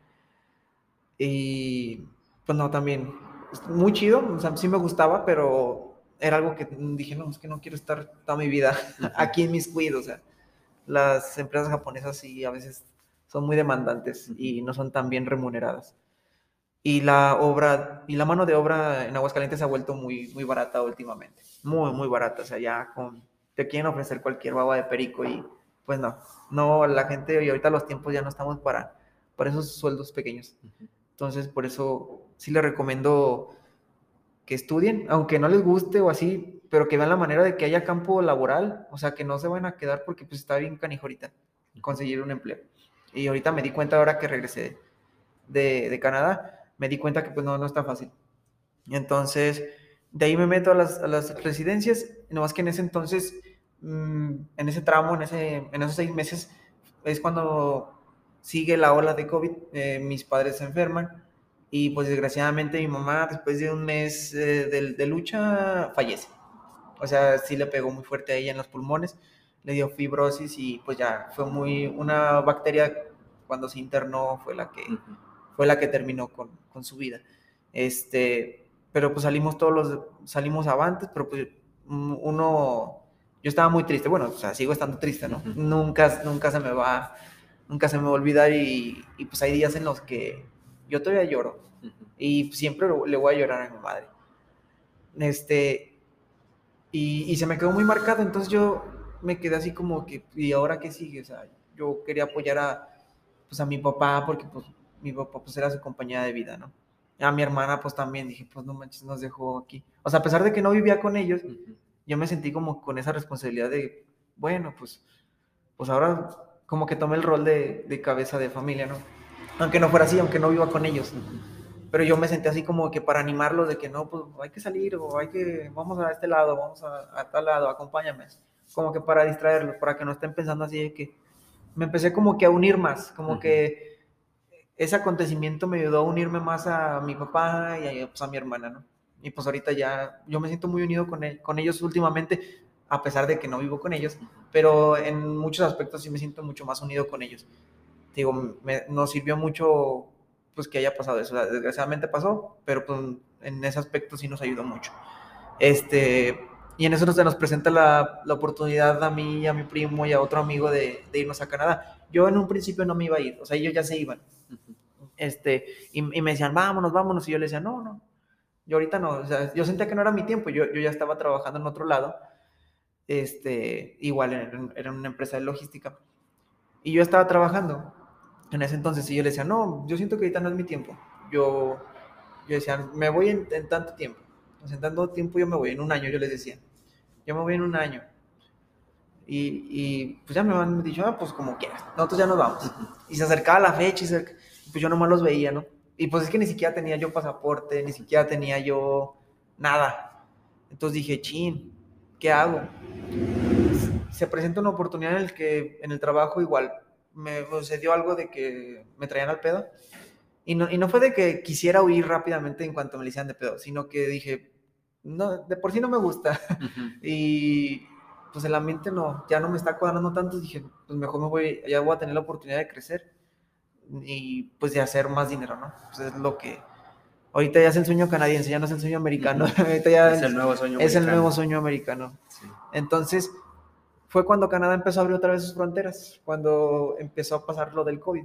[1.19, 2.07] Y
[2.45, 3.15] pues no, también
[3.69, 7.49] muy chido, o sea, sí me gustaba, pero era algo que dije, no, es que
[7.49, 8.77] no quiero estar toda mi vida
[9.15, 10.23] aquí en mis cuidos, o sea,
[10.87, 12.85] las empresas japonesas sí a veces
[13.27, 15.95] son muy demandantes y no son tan bien remuneradas.
[16.87, 20.45] Y la obra, y la mano de obra en Aguascalientes se ha vuelto muy, muy
[20.45, 23.23] barata últimamente, muy, muy barata, o sea, ya con,
[23.55, 25.43] te quieren ofrecer cualquier baba de perico y
[25.87, 26.19] pues no,
[26.51, 28.99] no, la gente, y ahorita los tiempos ya no estamos para,
[29.35, 30.57] para esos sueldos pequeños.
[31.13, 33.57] Entonces, por eso sí les recomiendo
[34.45, 37.65] que estudien, aunque no les guste o así, pero que vean la manera de que
[37.65, 40.77] haya campo laboral, o sea, que no se van a quedar porque pues está bien
[40.77, 41.33] canijo ahorita
[41.81, 42.59] conseguir un empleo.
[43.13, 44.77] Y ahorita me di cuenta ahora que regresé
[45.49, 48.11] de, de Canadá, me di cuenta que pues no, no está fácil.
[48.89, 49.65] Entonces,
[50.13, 53.35] de ahí me meto a las, a las residencias, nomás que en ese entonces,
[53.81, 56.51] mm, en ese tramo, en, ese, en esos seis meses,
[57.05, 57.95] es cuando
[58.41, 61.25] sigue la ola de COVID, eh, mis padres se enferman
[61.71, 66.29] y pues desgraciadamente mi mamá después de un mes eh, de, lucha fallece.
[67.01, 69.19] O sea, sí le pegó muy fuerte a ella en los pulmones,
[69.65, 73.09] le dio fibrosis y pues ya fue muy, una bacteria
[73.47, 74.83] cuando se internó fue la que.
[75.57, 77.21] Fue la que terminó con, con su vida.
[77.73, 80.01] Este, pero pues salimos todos los,
[80.31, 81.49] salimos avantes, pero pues
[81.87, 83.03] uno,
[83.43, 85.39] yo estaba muy triste, bueno, o sea, sigo estando triste, ¿no?
[85.39, 85.53] Ujú.
[85.57, 87.15] Nunca, nunca se me va,
[87.69, 90.47] nunca se me va a olvidar y, y pues hay días en los que
[90.89, 91.61] yo todavía lloro
[92.19, 94.07] y siempre le voy a llorar a mi madre.
[95.19, 95.95] Este,
[96.93, 98.85] Y, y se me quedó muy marcado, entonces yo
[99.23, 101.23] me quedé así como que, ¿y ahora qué sigue?
[101.23, 101.47] O sea,
[101.77, 102.89] yo quería apoyar a,
[103.49, 104.65] pues, a mi papá porque pues
[105.05, 106.73] mi papá pues era su compañía de vida, ¿no?
[107.21, 109.85] A mi hermana pues también dije, pues no manches, nos dejó aquí.
[110.03, 111.43] O sea, a pesar de que no vivía con ellos,
[112.07, 114.05] yo me sentí como con esa responsabilidad de,
[114.37, 115.05] bueno, pues,
[115.77, 116.31] pues ahora
[116.67, 118.97] como que tomé el rol de, de cabeza de familia, ¿no?
[119.59, 121.13] Aunque no fuera así, aunque no viva con ellos.
[121.91, 124.59] Pero yo me sentí así como que para animarlos de que no, pues hay que
[124.59, 128.27] salir o hay que, vamos a este lado, vamos a, a tal lado, acompáñame.
[128.75, 131.15] Como que para distraerlos, para que no estén pensando así de que
[131.75, 133.94] me empecé como que a unir más, como que
[134.77, 138.37] ese acontecimiento me ayudó a unirme más a mi papá y a, pues, a mi
[138.37, 138.85] hermana, ¿no?
[139.23, 143.27] Y pues ahorita ya yo me siento muy unido con, con ellos últimamente, a pesar
[143.27, 144.19] de que no vivo con ellos,
[144.53, 147.47] pero en muchos aspectos sí me siento mucho más unido con ellos.
[148.15, 150.07] Digo, me, nos sirvió mucho
[150.55, 151.35] pues que haya pasado eso.
[151.47, 153.01] Desgraciadamente pasó, pero pues,
[153.43, 154.93] en ese aspecto sí nos ayudó mucho.
[155.59, 156.39] Este,
[156.77, 160.13] y en eso se nos presenta la, la, oportunidad a mí, a mi primo y
[160.13, 162.07] a otro amigo de, de, irnos a Canadá.
[162.13, 164.21] Yo en un principio no me iba a ir, o sea, ellos ya se iban.
[165.17, 167.29] Este, y, y, me decían, vámonos, vámonos.
[167.29, 168.01] Y yo les decía, no, no,
[168.67, 169.11] yo ahorita no.
[169.11, 171.67] O sea, yo sentía que no era mi tiempo, yo, yo ya estaba trabajando en
[171.67, 172.17] otro lado,
[173.07, 175.99] este, igual era, era una empresa de logística.
[176.83, 177.95] Y yo estaba trabajando
[178.51, 180.65] en ese entonces y yo les decía, no, yo siento que ahorita no es mi
[180.65, 180.97] tiempo.
[181.33, 181.79] Yo,
[182.49, 184.25] yo decía, me voy en, en tanto tiempo
[184.73, 186.59] en tanto tiempo yo me voy, en un año, yo les decía,
[187.27, 188.03] yo me voy en un año.
[189.27, 192.71] Y, y pues ya me han dicho, ah, pues como quieras, nosotros ya nos vamos.
[193.09, 194.09] Y se acercaba la fecha y
[194.75, 195.65] pues yo nomás los veía, ¿no?
[195.97, 199.15] Y pues es que ni siquiera tenía yo pasaporte, ni siquiera tenía yo
[199.57, 200.27] nada.
[200.69, 201.73] Entonces dije, chin,
[202.19, 202.61] ¿qué hago?
[204.11, 206.73] Se presenta una oportunidad en el que en el trabajo igual
[207.15, 209.65] me sucedió algo de que me traían al pedo.
[210.45, 213.29] Y no, y no fue de que quisiera huir rápidamente en cuanto me le hicieran
[213.29, 214.51] de pedo, sino que dije,
[215.05, 216.41] no, de por sí no me gusta.
[217.01, 217.87] y
[218.33, 220.41] pues el ambiente no, ya no me está cuadrando tanto.
[220.41, 223.14] Dije, pues mejor me voy, ya voy a tener la oportunidad de crecer
[224.03, 225.73] y pues de hacer más dinero, ¿no?
[225.89, 226.61] Pues es lo que
[227.33, 229.47] ahorita ya es el sueño canadiense, ya no es el sueño americano.
[229.57, 231.07] ahorita ya es el nuevo sueño es americano.
[231.07, 232.19] el nuevo sueño americano.
[232.29, 232.47] Sí.
[232.73, 233.31] Entonces,
[234.09, 237.83] fue cuando Canadá empezó a abrir otra vez sus fronteras, cuando empezó a pasar lo
[237.83, 238.25] del COVID.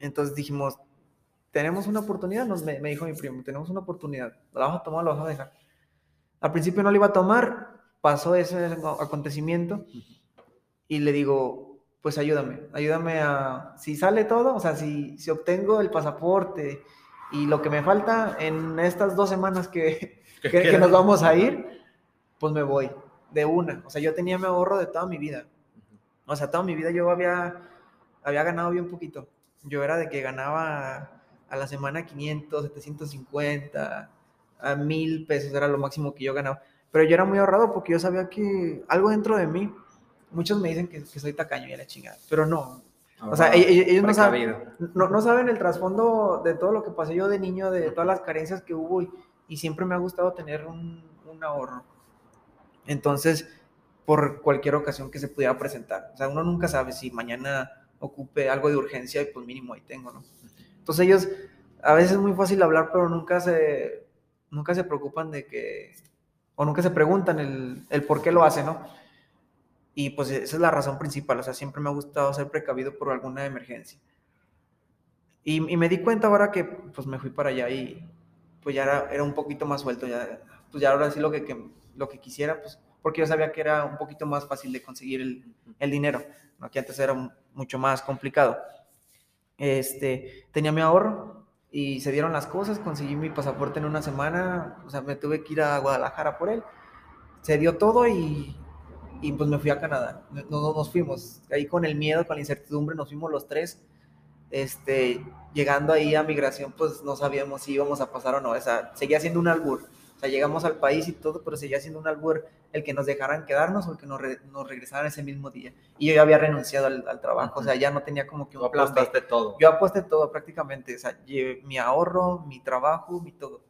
[0.00, 0.78] Entonces dijimos,
[1.52, 4.82] tenemos una oportunidad, nos, me, me, dijo mi primo, tenemos una oportunidad, la vas a
[4.82, 5.52] tomar, la vas a dejar.
[6.40, 8.66] Al principio no la iba a tomar, pasó ese
[9.00, 9.86] acontecimiento
[10.88, 11.63] y le digo,
[12.04, 16.82] pues ayúdame, ayúdame a, si sale todo, o sea, si, si obtengo el pasaporte
[17.32, 21.34] y lo que me falta en estas dos semanas que, que, que nos vamos a
[21.34, 21.66] ir,
[22.38, 22.90] pues me voy
[23.30, 23.82] de una.
[23.86, 25.46] O sea, yo tenía mi ahorro de toda mi vida.
[26.26, 27.62] O sea, toda mi vida yo había,
[28.22, 29.26] había ganado bien poquito.
[29.62, 34.10] Yo era de que ganaba a la semana 500, 750,
[34.60, 36.60] a 1000 pesos era lo máximo que yo ganaba.
[36.92, 39.74] Pero yo era muy ahorrado porque yo sabía que algo dentro de mí,
[40.34, 42.82] muchos me dicen que, que soy tacaño y a la chingada, pero no.
[43.30, 44.56] O sea, ellos, ellos no, saben,
[44.94, 48.06] no, no, saben el trasfondo de todo lo que pasé yo de niño, de todas
[48.06, 49.10] las carencias que hubo y,
[49.48, 51.84] y siempre me ha gustado tener un, un, ahorro.
[52.86, 53.48] Entonces,
[54.04, 56.10] por cualquier ocasión que se pudiera presentar.
[56.12, 59.80] O sea, uno nunca sabe si mañana ocupe algo de urgencia y pues mínimo ahí
[59.80, 60.22] tengo, ¿no?
[60.78, 61.28] Entonces ellos,
[61.82, 64.06] a veces es muy fácil hablar, pero nunca se,
[64.50, 65.94] nunca se preocupan de que,
[66.56, 68.86] o nunca se preguntan el, el por qué lo hacen, ¿no?
[69.94, 72.98] Y pues esa es la razón principal, o sea, siempre me ha gustado ser precavido
[72.98, 74.00] por alguna emergencia.
[75.44, 78.08] Y, y me di cuenta ahora que pues me fui para allá y
[78.62, 80.40] pues ya era, era un poquito más suelto, ya,
[80.70, 83.60] pues ya ahora sí lo que, que, lo que quisiera, pues porque yo sabía que
[83.60, 86.24] era un poquito más fácil de conseguir el, el dinero,
[86.58, 86.70] ¿no?
[86.70, 87.14] que antes era
[87.52, 88.56] mucho más complicado
[89.58, 94.82] este, tenía mi ahorro y se dieron las cosas, conseguí mi pasaporte en una semana,
[94.86, 96.62] o sea, me tuve que ir a Guadalajara por él,
[97.42, 98.56] se dio todo y,
[99.22, 102.40] y pues me fui a Canadá, nos, nos, fuimos, ahí con el miedo, con la
[102.40, 103.82] incertidumbre, nos fuimos los tres,
[104.50, 108.60] este, llegando ahí a migración, pues no sabíamos si íbamos a pasar o no, o
[108.60, 111.98] sea, seguía siendo un albur, o sea, llegamos al país y todo, pero seguía siendo
[111.98, 115.22] un albur el que nos dejaran quedarnos o el que nos, re, nos regresaran ese
[115.22, 115.72] mismo día.
[115.96, 117.62] Y yo ya había renunciado al, al trabajo, uh -huh.
[117.62, 119.20] o sea, ya no tenía como que un plan B.
[119.22, 119.56] todo.
[119.60, 121.18] Yo aposté todo prácticamente, o sea,
[121.64, 123.62] mi ahorro, mi trabajo, mi todo.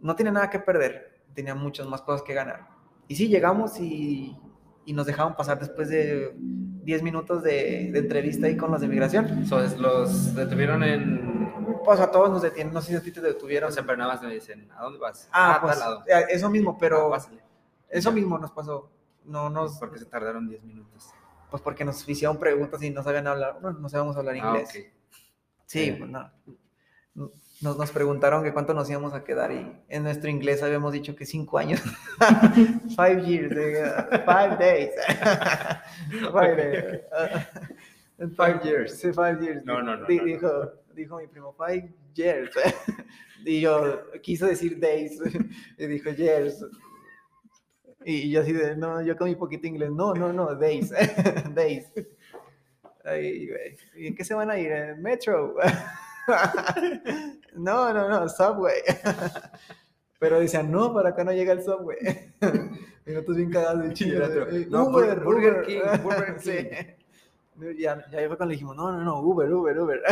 [0.00, 2.77] No tenía nada que perder, tenía muchas más cosas que ganar.
[3.08, 4.36] Y sí, llegamos y,
[4.84, 8.88] y nos dejaron pasar después de 10 minutos de, de, entrevista ahí con los de
[8.88, 9.46] migración.
[9.46, 11.52] So, los detuvieron en...
[11.84, 13.70] Pues a todos nos detienen, no sé si a ti te detuvieron.
[13.70, 15.28] O sea, pero nada más me dicen, ¿a dónde vas?
[15.32, 16.04] Ah, ah pues, lado.
[16.28, 17.14] eso mismo, pero...
[17.14, 17.26] Ah,
[17.88, 18.90] eso mismo nos pasó.
[19.24, 19.78] No nos...
[19.78, 21.08] ¿Por qué se tardaron 10 minutos?
[21.50, 24.68] Pues porque nos hicieron preguntas y no sabían hablar, no, no sabíamos hablar inglés.
[24.68, 24.92] Ah, okay.
[25.64, 25.96] Sí, eh.
[25.98, 26.30] pues no.
[27.60, 31.16] Nos, nos preguntaron que cuánto nos íbamos a quedar y en nuestro inglés habíamos dicho
[31.16, 31.80] que cinco años.
[32.96, 34.90] five years, eh, five days.
[36.32, 37.00] five days.
[38.36, 38.98] Five years.
[39.00, 39.64] Sí, five years.
[39.64, 40.26] No, no, no, Di- no, no.
[40.26, 42.50] dijo, dijo mi primo, five years.
[43.44, 45.20] y yo quiso decir days
[45.78, 46.64] y dijo years.
[48.04, 50.90] Y yo así de, no, yo con mi poquito inglés, no, no, no, days,
[51.54, 51.92] days.
[53.04, 53.48] Ay.
[53.94, 54.72] ¿Y en qué se van a ir?
[54.72, 55.54] ¿En metro?
[57.54, 58.80] No, no, no, subway.
[60.18, 61.98] Pero decían, no, para acá no llega el subway.
[63.06, 64.28] y nosotros bien cagados de chile.
[64.28, 65.66] de, no, Uber, Burger Uber.
[65.66, 66.68] King, Burger Sí.
[66.68, 67.74] King.
[67.78, 70.02] Ya, ya fue cuando le dijimos, no, no, no, Uber, Uber, Uber.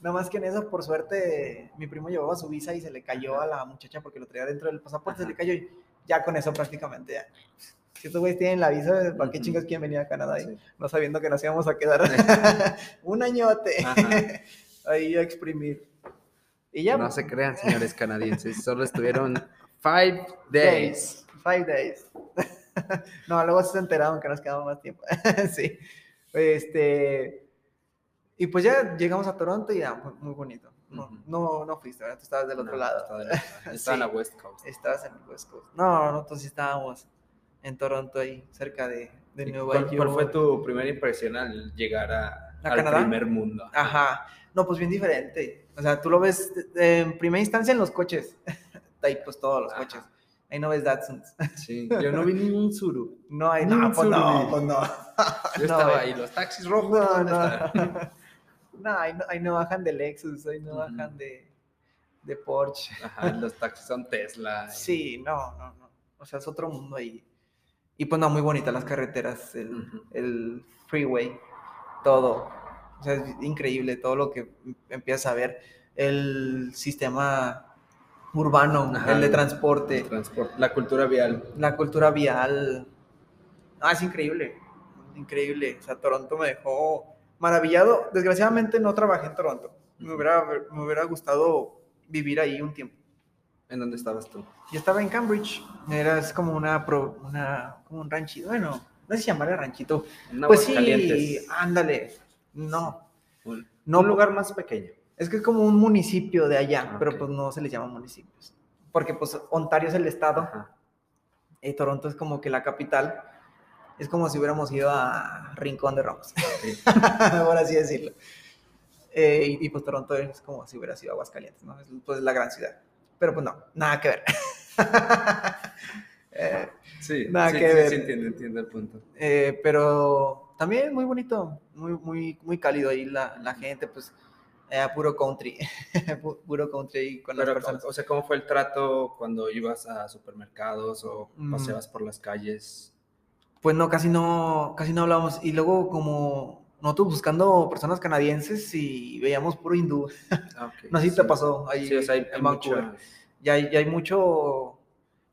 [0.00, 3.02] Nada más que en eso, por suerte, mi primo llevaba su visa y se le
[3.02, 5.68] cayó a la muchacha porque lo traía dentro del pasaporte, se le cayó y
[6.06, 7.26] ya con eso prácticamente ya.
[7.94, 9.44] Si estos güeyes tienen la visa, ¿para qué Ujú.
[9.44, 10.38] chingas quieren venir a Canadá?
[10.38, 10.56] Sí.
[10.78, 12.00] No sabiendo que nos íbamos a quedar
[13.02, 14.00] un añote Ajá.
[14.86, 15.88] Ahí a exprimir.
[16.72, 16.96] Y ya.
[16.96, 18.62] No se crean, señores canadienses.
[18.62, 19.34] Solo estuvieron
[19.80, 21.26] five days.
[21.42, 22.06] Five days.
[23.28, 25.02] no, luego se enteraron que nos quedaba más tiempo.
[25.54, 25.78] sí.
[26.32, 27.46] Este.
[28.36, 30.70] Y pues ya llegamos a Toronto y ya, muy, bonito.
[30.88, 31.18] No, Ujú.
[31.26, 32.18] no, no fuiste, ¿verdad?
[32.18, 33.00] Tú estabas del otro No, lado.
[33.00, 33.22] Estaba.
[33.74, 34.16] Estaba en la Sí.
[34.16, 34.66] West Coast.
[34.66, 35.66] Estabas en el West Coast.
[35.74, 37.06] No, nosotros sí estábamos
[37.62, 39.96] en Toronto ahí, cerca de, de ¿Y Nueva ¿Cuál, York.
[39.98, 42.98] cuál fue tu primera impresión al llegar a, ¿A al Canadá?
[43.00, 43.68] primer mundo?
[43.74, 44.26] Ajá.
[44.54, 45.68] No, pues bien diferente.
[45.76, 48.36] O sea, tú lo ves en primera instancia en los coches.
[49.02, 49.82] Ahí pues todos los Ajá.
[49.82, 50.02] coches.
[50.50, 51.34] Ahí no ves Datsuns.
[51.56, 53.18] Sí, yo no vi ni un suru.
[53.28, 54.82] No hay, Ni no, pues no, pues no.
[55.58, 56.98] Yo estaba ahí, los taxis rojos.
[56.98, 58.10] No, ¿dónde no.
[58.80, 61.52] No, ahí no, ahí no bajan de Lexus, ahí no bajan de,
[62.22, 62.92] de Porsche.
[63.04, 64.66] Ajá, los taxis son Tesla.
[64.68, 65.90] y- Sí, no, no, no.
[66.18, 67.22] O sea, es otro mundo ahí.
[67.96, 71.38] Y pues no, muy bonitas las carreteras, el, el freeway,
[72.02, 72.50] todo.
[73.00, 74.50] O sea, es increíble todo lo que
[74.88, 75.60] empiezas a ver.
[75.96, 77.74] El sistema
[78.34, 81.44] urbano, Ajá, el de transporte, el transporte, la cultura vial.
[81.56, 82.86] la cultura vial.
[83.80, 84.56] Ah, es increíble.
[85.16, 85.76] Increíble.
[85.80, 87.06] O sea, Toronto me dejó
[87.38, 88.10] maravillado.
[88.12, 89.72] Desgraciadamente no trabajé en Toronto.
[89.98, 92.96] Me hubiera, me hubiera gustado vivir ahí un tiempo.
[93.68, 94.44] ¿En dónde estabas tú?
[94.72, 95.62] Yo estaba en Cambridge.
[95.90, 98.48] Era es como una, pro- una como un ranchito.
[98.48, 100.04] Bueno, no sé si llamarle ranchito.
[100.46, 102.12] Pues sí, ándale.
[102.52, 103.08] No,
[103.44, 104.90] Un, no un lugar más pequeño.
[105.16, 107.18] Es que es como un municipio de allá, Ah, pero ok.
[107.18, 108.54] pues no se les llama municipios.
[108.92, 110.74] Porque pues Ontario es el estado Ajá.
[111.62, 113.22] y Toronto es como que la capital.
[113.98, 116.32] Es como si hubiéramos ido a Rincón de Ramos,
[116.62, 116.78] Sí.
[117.44, 118.12] por así decirlo.
[119.12, 121.78] Eh, y, y, pues Toronto es como si hubiera sido Aguascalientes, ¿no?
[121.80, 122.80] Es pues la gran ciudad.
[123.18, 124.24] Pero pues no, nada que ver.
[126.32, 126.68] Eh,
[127.00, 127.88] Sí, Nada sí, que sí, ver.
[127.88, 129.00] sí, entiendo, entiendo el punto.
[129.16, 134.12] eh, pero también muy bonito, muy, muy, muy cálido ahí la, la gente, pues
[134.68, 135.56] eh, puro country,
[136.22, 137.82] pu- puro country con las Pero, personas.
[137.82, 141.50] o sea, ¿cómo fue el trato cuando ibas a supermercados o Mm.
[141.52, 142.92] paseabas por las calles?
[143.62, 145.40] Pues no, casi no, casi no hablamos.
[145.42, 150.08] Y luego como nosotros buscando personas canadienses y veíamos puro hindú.
[150.58, 151.16] Ah, ok, No si sí.
[151.16, 152.84] te pasó ahí Sí, o sea, hay, en hay Vancouver.
[152.84, 153.02] muchas-
[153.40, 154.78] Ya hay, ya hay mucho,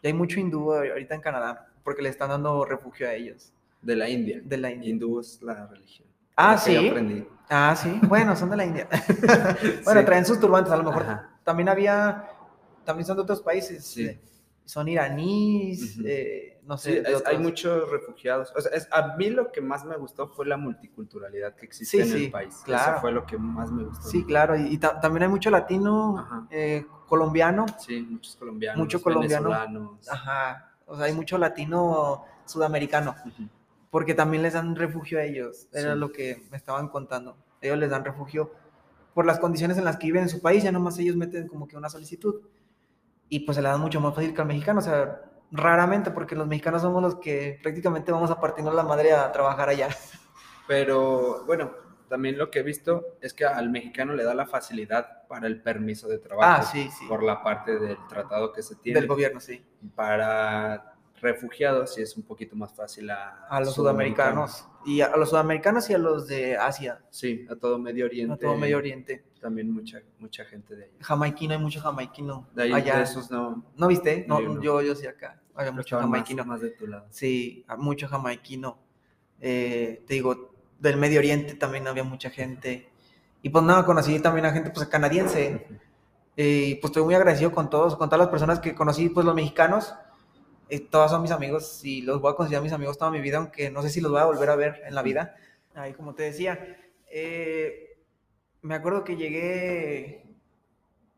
[0.02, 3.52] ya hay mucho hindú ahorita en Canadá porque le están dando refugio a ellos
[3.88, 4.42] de la India.
[4.44, 4.90] de la India.
[4.90, 6.08] Hindú es la religión.
[6.36, 6.88] Ah, Lo que yo ¿sí?
[6.90, 7.28] aprendí.
[7.50, 8.00] Ah, sí.
[8.04, 8.88] Bueno, son de la India.
[9.86, 10.06] bueno, Sí.
[10.06, 11.04] traen sus turbantes, a lo mejor.
[11.04, 11.40] Ajá.
[11.44, 12.30] También había,
[12.84, 13.86] también son de otros países.
[13.86, 14.06] Sí.
[14.06, 14.22] eh,
[14.66, 16.92] Son iraníes, eh, no sé.
[16.92, 18.52] Sí, es- hay muchos refugiados.
[18.54, 22.04] O sea, es- a mí lo que más me gustó fue la multiculturalidad que existe
[22.04, 22.62] Sí, en el país.
[22.66, 22.92] claro.
[22.92, 24.10] Eso fue lo que más me gustó.
[24.10, 24.58] Sí, claro.
[24.58, 27.66] Y, y ta- también hay mucho latino, eh, colombiano.
[27.80, 29.98] Sí, muchos colombianos, Mucho colombiano.
[30.12, 30.74] Ajá.
[30.86, 33.16] O sea, hay mucho latino sudamericano.
[33.26, 33.48] Ujú.
[33.90, 35.68] Porque también les dan refugio a ellos.
[35.72, 36.00] Era Sí.
[36.00, 37.38] lo que me estaban contando.
[37.62, 38.52] Ellos les dan refugio
[39.14, 40.64] por las condiciones en las que viven en su país.
[40.64, 42.42] Ya nomás ellos meten como que una solicitud.
[43.30, 44.80] Y pues se la dan mucho más fácil que al mexicano.
[44.80, 45.22] O sea,
[45.52, 49.70] raramente, porque los mexicanos somos los que prácticamente vamos a partirnos la madre a trabajar
[49.70, 49.88] allá.
[50.68, 51.72] Pero bueno,
[52.10, 55.62] también lo que he visto es que al mexicano le da la facilidad para el
[55.62, 56.62] permiso de trabajo.
[56.62, 57.06] Ah, sí, sí.
[57.08, 59.00] Por la parte del tratado que se tiene.
[59.00, 59.66] Del gobierno, sí.
[59.96, 64.68] Para refugiados sí es un poquito más fácil a, A los sudamericanos.
[64.86, 67.02] Y a, a los sudamericanos y a los de Asia.
[67.10, 68.34] Sí, a todo Medio Oriente.
[68.34, 69.24] A todo Medio Oriente.
[69.42, 70.92] También mucha, mucha gente de ahí.
[71.02, 72.48] Jamaiquino, hay mucho jamaiquino.
[72.56, 72.98] De ahí, allá.
[72.98, 73.64] de esos no.
[73.76, 74.26] ¿No viste?
[74.28, 74.62] No, Yo no.
[74.62, 75.42] yo, yo sí acá.
[75.56, 76.46] Había mucho estaban más- jamaiquino.
[76.46, 77.06] Más, de tu lado.
[77.10, 78.78] Sí, mucho jamaiquino.
[79.40, 82.90] Eh, te digo, del Medio Oriente también había mucha gente.
[83.42, 85.68] Y pues nada, conocí también a gente pues canadiense.
[86.36, 89.26] Eh, Y pues estoy muy agradecido con todos, con todas las personas que conocí, pues
[89.26, 89.94] los mexicanos.
[90.70, 93.38] Eh, todos son mis amigos y los voy a considerar mis amigos toda mi vida,
[93.38, 95.36] aunque no sé si los voy a volver a ver en la vida.
[95.76, 96.78] Ahí, como te decía,
[97.10, 97.98] eh,
[98.62, 100.28] me acuerdo que llegué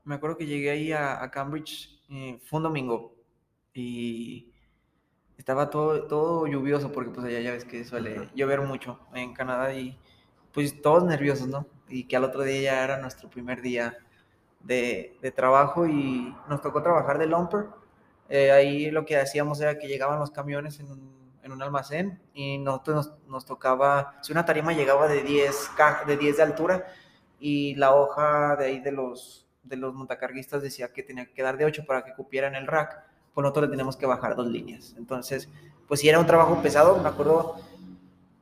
[0.03, 3.13] me acuerdo que llegué ahí a, a Cambridge, eh, fue un domingo
[3.73, 4.51] y
[5.37, 9.73] estaba todo, todo lluvioso porque pues allá ya ves que suele llover mucho en Canadá
[9.73, 9.97] y
[10.53, 11.67] pues todos nerviosos, ¿no?
[11.87, 13.97] Y que al otro día ya era nuestro primer día
[14.61, 17.67] de, de trabajo y nos tocó trabajar de lumper.
[18.29, 22.21] Eh, ahí lo que hacíamos era que llegaban los camiones en un, en un almacén
[22.33, 25.71] y nosotros nos, nos, tocaba, si una tarima llegaba de 10,
[26.05, 26.85] de 10 de altura
[27.39, 31.57] y la hoja de ahí de los, de los montacarguistas decía que tenía que dar
[31.57, 33.03] de 8 para que cupieran el rack,
[33.33, 34.95] pues nosotros le tenemos que bajar dos líneas.
[34.97, 35.49] Entonces,
[35.87, 37.55] pues si era un trabajo pesado, me acuerdo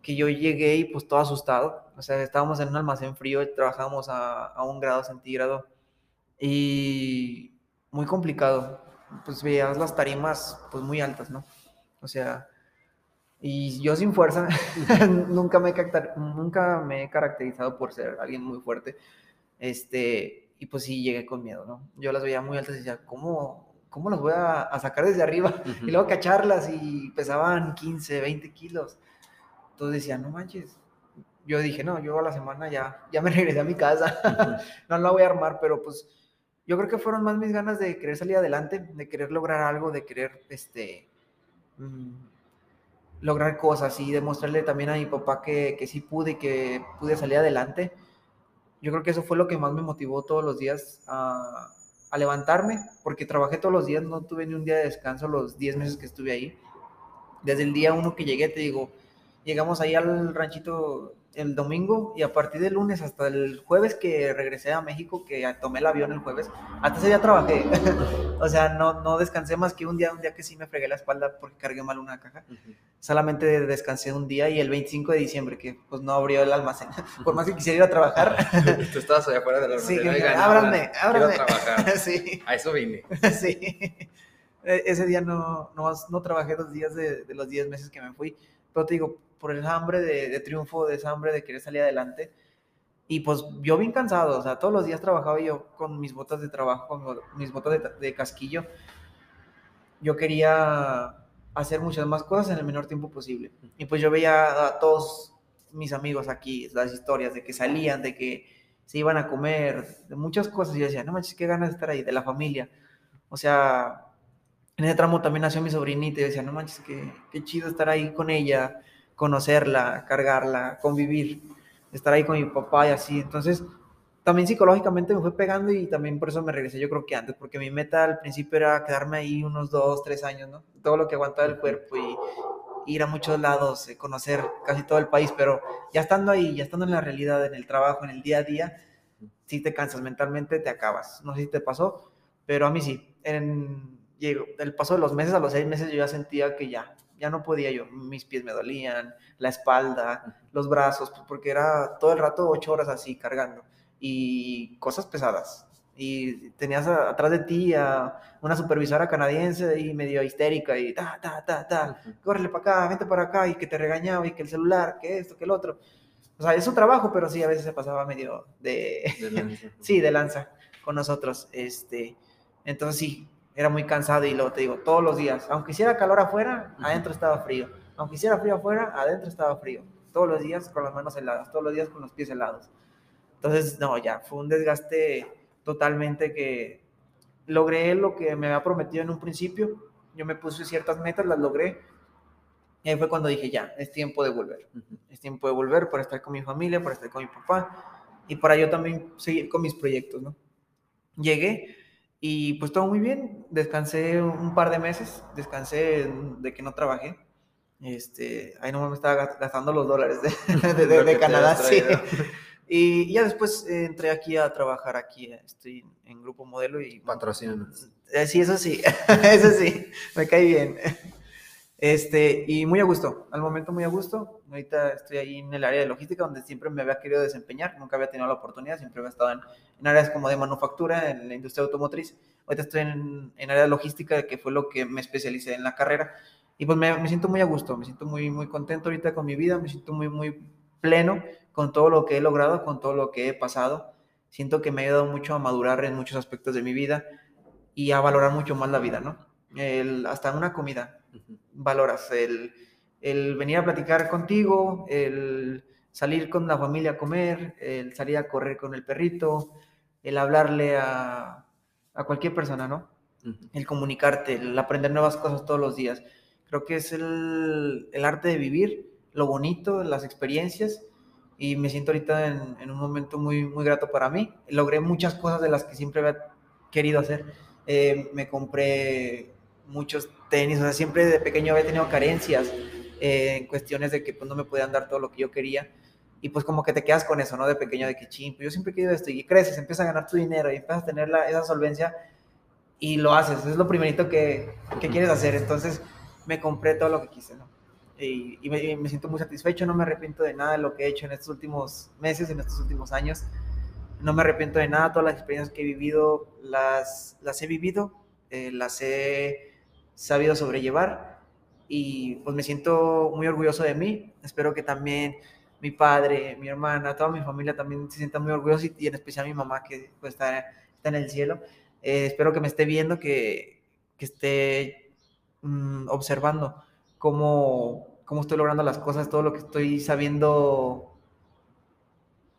[0.02, 3.54] que yo llegué y pues todo asustado, o sea, estábamos en un almacén frío y
[3.54, 5.66] trabajábamos a, a un grado centígrado
[6.40, 7.54] y
[7.92, 8.87] muy complicado,
[9.26, 11.44] pues veías las tarimas pues muy altas, ¿no?
[12.02, 12.48] O sea,
[13.40, 14.48] y yo sin fuerza,
[15.30, 15.74] nunca, me
[16.18, 18.98] nunca me he caracterizado por ser alguien muy fuerte,
[19.60, 21.90] este, y pues sí llegué con miedo, ¿no?
[21.98, 25.24] Yo las veía muy altas y decía, ¿cómo, cómo las voy a, a sacar desde
[25.24, 25.54] arriba?
[25.82, 28.98] Y luego cacharlas y pesaban 15, 20 kilos.
[29.72, 30.78] Entonces decía, no manches.
[31.46, 34.20] Yo dije, no, yo a la semana ya, ya me regresé a mi casa,
[34.90, 36.08] no la voy a armar, pero pues
[36.68, 39.90] yo creo que fueron más mis ganas de querer salir adelante, de querer lograr algo,
[39.90, 41.08] de querer, este,
[41.78, 42.12] mmm,
[43.22, 47.16] lograr cosas y demostrarle también a mi papá que, que sí pude y que pude
[47.16, 47.94] salir adelante.
[48.82, 52.80] Yo creo que eso fue lo que más me motivó todos los días a levantarme,
[53.04, 55.98] porque trabajé todos los días, no tuve ni un día de descanso los 10 meses
[55.98, 56.58] que estuve ahí.
[57.44, 58.90] Desde el día uno que llegué, te digo,
[59.44, 64.34] llegamos ahí al ranchito el domingo y a partir del lunes hasta el jueves que
[64.34, 66.50] regresé a México, que tomé el avión el jueves,
[66.82, 67.64] hasta ese día trabajé.
[68.42, 70.88] o sea, no, no descansé más que un día, un día que sí me fregué
[70.88, 72.44] la espalda porque cargué mal una caja.
[72.50, 72.76] Uh -huh.
[73.00, 76.90] Solamente descansé un día y el 25 de diciembre, que pues no abrió el almacén.
[77.24, 78.36] Por más que quisiera ir a trabajar.
[78.92, 79.98] Tú estabas allá afuera del almacén.
[79.98, 81.36] Sí, que Oigan, ábranme, ábranme.
[81.36, 81.98] Quiero trabajar.
[82.00, 82.42] sí.
[82.48, 83.04] A eso vine.
[83.40, 83.60] sí.
[84.64, 88.02] E, Ese día no, no, no trabajé dos días de, de los 10 meses que
[88.02, 88.36] me fui.
[88.78, 91.82] Pero te digo, por esa hambre de, de, triunfo, de esa hambre de querer salir
[91.82, 92.32] adelante.
[93.08, 96.42] Y pues yo bien cansado, o sea, todos los días trabajaba yo con mis botas
[96.42, 98.68] de trabajo, con mis botas de, de casquillo.
[100.00, 101.26] Yo quería
[101.56, 103.52] hacer muchas más cosas en el menor tiempo posible.
[103.80, 105.34] Y pues yo veía a todos
[105.72, 108.46] mis amigos aquí, las historias de que salían, de que
[108.86, 110.76] se iban a comer, de muchas cosas.
[110.76, 112.70] Y yo decía, no manches, qué ganas de estar ahí, de la familia.
[113.30, 114.07] O sea,
[114.78, 117.68] en ese tramo también nació mi sobrinita y yo decía, no manches, qué, qué chido
[117.68, 118.82] estar ahí con ella
[119.18, 121.42] conocerla, cargarla, convivir,
[121.92, 123.20] estar ahí con mi papá y así.
[123.20, 123.64] Entonces,
[124.24, 127.36] también psicológicamente me fue pegando y también por eso me regresé, yo creo que antes,
[127.36, 130.64] porque mi meta al principio era quedarme ahí unos dos, tres años, ¿no?
[130.84, 135.00] Todo lo que aguantaba el cuerpo y ir a muchos lados, eh, conocer casi todo
[135.00, 135.62] el país, pero
[135.92, 138.44] ya estando ahí, ya estando en la realidad, en el trabajo, en el día a
[138.44, 138.84] día,
[139.48, 141.24] si te cansas mentalmente, te acabas.
[141.24, 142.12] No sé si te pasó,
[142.46, 143.16] pero a mí sí.
[143.24, 146.96] En el paso de los meses, a los seis meses, yo ya sentía que ya,
[147.20, 151.98] ya no podía yo, mis pies me dolían, la espalda, los brazos, pues, porque era
[152.00, 153.64] todo el rato ocho horas así cargando
[154.00, 155.66] y cosas pesadas.
[155.96, 161.18] Y tenías a, atrás de ti a una supervisora canadiense y medio histérica y ta,
[161.20, 162.22] ta, ta, ta, uh -huh.
[162.22, 165.18] córrele para acá, vente para acá y que te regañaba y que el celular, que
[165.18, 165.80] esto, que el otro.
[166.38, 169.68] O sea, es su trabajo, pero sí, a veces se pasaba medio de, de lanza.
[169.82, 170.50] sí, de lanza
[170.84, 171.50] con nosotros.
[171.52, 172.16] Este,
[172.64, 176.20] entonces sí, era muy cansado y luego te digo, todos los días, aunque hiciera calor
[176.20, 179.82] afuera, adentro estaba frío, aunque hiciera frío afuera, adentro estaba frío,
[180.14, 182.70] todos los días con las manos heladas, todos los días con los pies helados.
[183.34, 185.26] Entonces, no, ya, fue un desgaste
[185.64, 186.84] totalmente que
[187.48, 191.40] logré lo que me había prometido en un principio, yo me puse ciertas metas, las
[191.40, 191.82] logré,
[192.84, 194.98] y ahí fue cuando dije, ya, es tiempo de volver, uh -huh.
[195.10, 198.36] es tiempo de volver para estar con mi familia, para estar con mi papá, y
[198.36, 200.36] para yo también seguir con mis proyectos, ¿no?
[201.16, 201.76] Llegué,
[202.20, 207.18] y pues todo muy bien, descansé un par de meses, descansé de que no trabajé.
[207.80, 211.84] Este, ahí no me estaba gastando los dólares de, de, de, de Canadá, sí.
[212.70, 217.00] Y ya después eh, entré aquí a trabajar aquí, estoy en Grupo Modelo y...
[217.00, 217.88] Patrocínanos.
[218.12, 218.82] Eh, sí, eso sí,
[219.24, 220.78] eso sí, me cae bien.
[221.80, 224.42] Este, y muy a gusto, al momento muy a gusto.
[224.50, 227.96] Ahorita estoy ahí en el área de logística donde siempre me había querido desempeñar, nunca
[227.98, 231.66] había tenido la oportunidad, siempre había estado en, áreas como de manufactura, en la industria
[231.66, 232.18] automotriz.
[232.48, 235.76] Ahorita estoy en, en área de logística, que fue lo que me especialicé en la
[235.76, 236.16] carrera.
[236.58, 239.26] Y pues me, me, siento muy a gusto, me siento muy, muy contento ahorita con
[239.26, 240.42] mi vida, me siento muy, muy
[240.82, 243.94] pleno con todo lo que he logrado, con todo lo que he pasado.
[244.30, 247.06] Siento que me ha ayudado mucho a madurar en muchos aspectos de mi vida
[247.76, 249.18] y a valorar mucho más la vida, ¿no?
[249.56, 251.00] El, hasta una comida,
[251.58, 252.54] valoras el,
[253.02, 258.28] el, venir a platicar contigo, el salir con la familia a comer, el salir a
[258.28, 259.54] correr con el perrito,
[260.04, 261.46] el hablarle a,
[261.94, 262.90] a cualquier persona, ¿no?
[263.52, 266.02] El comunicarte, el aprender nuevas cosas todos los días.
[266.46, 270.86] Creo que es el, el arte de vivir, lo bonito, las experiencias.
[271.40, 274.34] Y me siento ahorita en, en un momento muy, muy grato para mí.
[274.48, 276.30] Logré muchas cosas de las que siempre había
[276.72, 277.26] querido hacer.
[277.66, 279.36] Eh, me compré
[279.68, 282.52] muchos tenis, o sea, siempre de pequeño había tenido carencias
[283.00, 285.72] eh, en cuestiones de que pues, no me podían dar todo lo que yo quería.
[286.20, 287.46] Y pues como que te quedas con eso, ¿no?
[287.48, 289.12] De pequeño, de que ching, pues yo siempre he querido esto.
[289.12, 291.96] Y creces, empiezas a ganar tu dinero y empiezas a tener la, esa solvencia
[292.80, 293.46] y lo haces.
[293.46, 295.36] Es lo primerito que, que quieres hacer.
[295.36, 295.80] Entonces
[296.26, 297.48] me compré todo lo que quise, ¿no?
[298.00, 301.08] Y, me siento muy satisfecho, no me arrepiento de nada de lo que he hecho
[301.08, 303.24] en estos últimos meses, en estos últimos años.
[304.02, 307.94] No me arrepiento de nada, todas las experiencias que he vivido las, las he vivido,
[308.30, 309.47] eh, las he
[309.98, 311.20] sabido sobrellevar
[311.68, 314.14] y pues me siento muy orgulloso de mí.
[314.24, 315.16] Espero que también
[315.60, 319.26] mi padre, mi hermana, toda mi familia también se sienta muy orgullosos y, en especial
[319.26, 321.42] mi mamá que pues, está, está en el cielo.
[321.82, 323.64] Eh, espero que me esté viendo, que,
[323.98, 324.92] que esté
[325.42, 326.64] mm, observando
[327.00, 330.94] cómo, cómo estoy logrando las cosas, todo lo que estoy sabiendo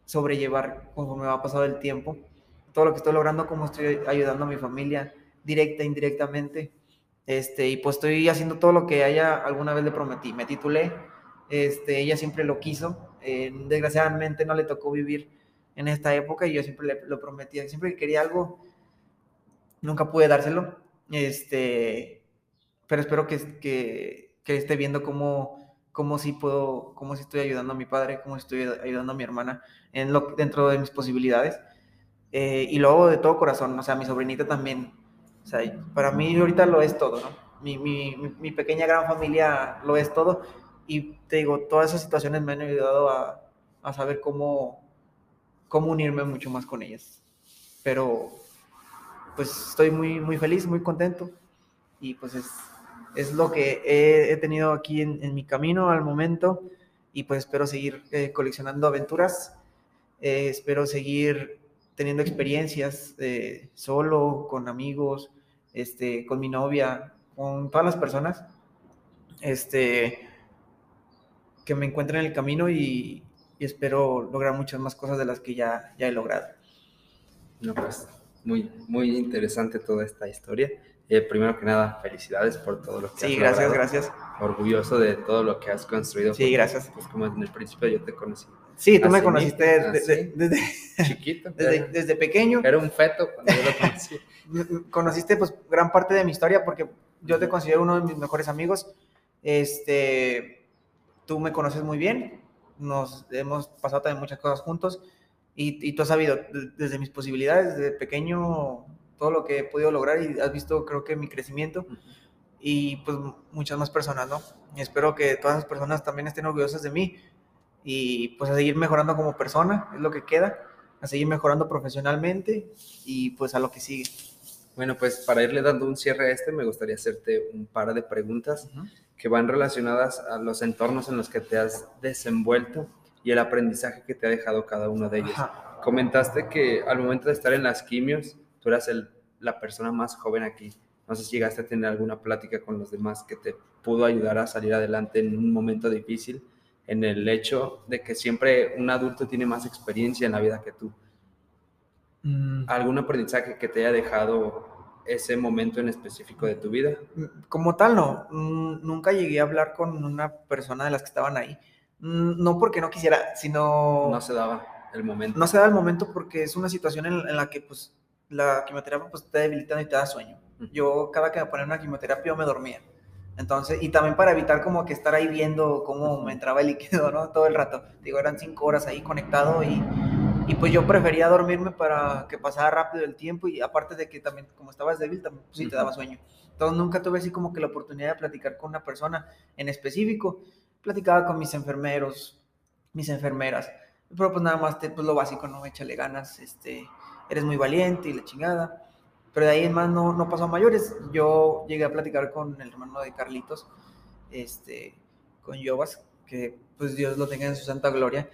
[0.05, 2.17] sobrellevar conforme va pasado el tiempo,
[2.73, 6.73] todo lo que estoy logrando, cómo estoy ayudando a mi familia directa, indirectamente,
[7.29, 10.33] este, y pues estoy haciendo todo lo que haya alguna vez le prometí.
[10.33, 10.95] Me titulé,
[11.51, 15.29] este, ella siempre lo quiso, eh, desgraciadamente no le tocó vivir
[15.77, 18.65] en esta época y yo siempre le, lo prometía, siempre que quería algo,
[19.83, 20.79] nunca pude dárselo,
[21.13, 22.25] este,
[22.87, 27.75] pero espero que, que, que esté viendo cómo, cómo sí puedo, cómo sí estoy ayudando
[27.75, 29.63] a mi padre, cómo estoy ayudando a mi hermana
[29.93, 31.61] en lo, dentro de mis posibilidades.
[32.33, 34.95] Eh, y luego de todo corazón, o sea, mi sobrinita también,
[35.49, 35.61] o sea,
[35.95, 37.31] para mí ahorita lo es todo, ¿no?
[37.63, 40.43] Mi, mi, mi, pequeña gran familia lo es todo.
[40.87, 43.41] Y te digo, todas esas situaciones me han ayudado a,
[43.83, 44.87] a saber cómo,
[45.67, 47.23] cómo unirme mucho más con ellas.
[47.83, 48.29] Pero
[49.37, 51.31] pues estoy muy, muy feliz, muy contento
[51.99, 52.51] y pues es,
[53.17, 56.63] es lo que he, he tenido aquí en, en, mi camino al momento
[57.15, 59.57] y pues espero seguir eh, coleccionando aventuras,
[60.21, 61.59] eh, espero seguir
[61.95, 65.31] teniendo experiencias eh, solo, con amigos,
[65.73, 68.45] este, con mi novia, con todas las personas
[69.41, 70.29] este,
[71.65, 73.23] que me encuentren en el camino y,
[73.59, 76.47] y espero lograr muchas más cosas de las que ya, ya he logrado.
[77.61, 78.09] No, pues
[78.45, 80.71] muy, muy interesante toda esta historia.
[81.09, 83.75] Eh, primero que nada, felicidades por todo lo que Sí, has gracias, logrado.
[83.75, 84.13] gracias.
[84.41, 86.35] Orgulloso de todo lo que has construido.
[86.35, 86.91] Sí, porque, gracias.
[86.93, 88.47] Pues como en el principio yo te conocí
[88.79, 90.33] Sí, tú me conociste desde, así.
[90.37, 90.57] desde,
[91.05, 91.51] chiquito.
[91.57, 92.61] desde, desde pequeño.
[92.65, 94.19] era un feto cuando yo lo conocí.
[94.91, 96.89] Conociste pues gran parte de mi historia porque
[97.23, 98.87] yo te considero uno de mis mejores amigos.
[99.43, 100.67] Este,
[101.27, 102.41] tú me conoces muy bien,
[102.79, 105.03] nos hemos pasado también muchas cosas juntos
[105.57, 108.87] y, y tú has sabido de- desde mis posibilidades, desde pequeño,
[109.19, 111.87] todo lo que he podido lograr y has visto creo que mi crecimiento
[112.61, 113.17] y pues
[113.53, 114.41] muchas más personas, ¿no?
[114.77, 117.17] Y espero que todas esas personas también estén orgullosas de mí
[117.85, 120.59] y pues a seguir mejorando como persona, es lo que queda,
[121.01, 122.73] a seguir mejorando profesionalmente
[123.05, 124.05] y pues a lo que sigue.
[124.77, 128.03] Bueno, pues para irle dando un cierre a este, me gustaría hacerte un par de
[128.03, 128.69] preguntas
[129.17, 132.87] que van relacionadas a los entornos en los que te has desenvuelto
[133.25, 135.33] y el aprendizaje que te ha dejado cada uno de ellos.
[135.35, 135.81] Ajá.
[135.83, 139.09] Comentaste que al momento de estar en las quimios, tú eras el-
[139.41, 140.73] la persona más joven aquí.
[141.09, 144.39] No sé si llegaste a tener alguna plática con los demás que te pudo ayudar
[144.39, 146.45] a salir adelante en un momento difícil,
[146.89, 150.73] en el hecho de que siempre un adulto tiene más experiencia en la vida que
[150.73, 150.93] tú.
[152.23, 154.67] Mm, ¿Algún aprendizaje que te haya dejado
[155.07, 156.97] ese momento en específico de tu vida?
[157.49, 158.27] Como tal, no.
[158.31, 161.59] Mm, Nunca llegué a hablar con una persona de las que estaban ahí.
[162.01, 165.39] Mm, No porque no quisiera, sino No se daba el momento.
[165.39, 167.95] no se da el momento porque es una situación en, en la que pues
[168.29, 170.39] la quimioterapia pues te debilita y te da sueño.
[170.73, 172.81] Yo cada que me ponía una quimioterapia yo me dormía.
[173.39, 177.13] Entonces, y también para evitar como que estar ahí viendo cómo me entraba el líquido,
[177.13, 177.31] ¿no?
[177.31, 177.85] Todo el rato.
[178.03, 179.81] Digo, eran cinco horas ahí conectado y,
[180.49, 184.19] y pues yo prefería dormirme para que pasara rápido el tiempo y aparte de que
[184.19, 186.19] también como estabas débil, también pues, sí te daba sueño.
[186.51, 190.41] Entonces nunca tuve así como que la oportunidad de platicar con una persona en específico.
[190.83, 192.43] Platicaba con mis enfermeros,
[192.93, 193.71] mis enfermeras,
[194.17, 195.65] pero pues nada más te, pues lo básico, ¿no?
[195.65, 196.89] Échale ganas, este,
[197.31, 198.88] eres muy valiente y la chingada.
[199.33, 200.97] Pero de ahí en más no, no pasó a mayores.
[201.13, 203.67] Yo llegué a platicar con el hermano de Carlitos,
[204.31, 204.95] este,
[205.43, 208.29] con Yobas, que pues Dios lo tenga en su santa gloria.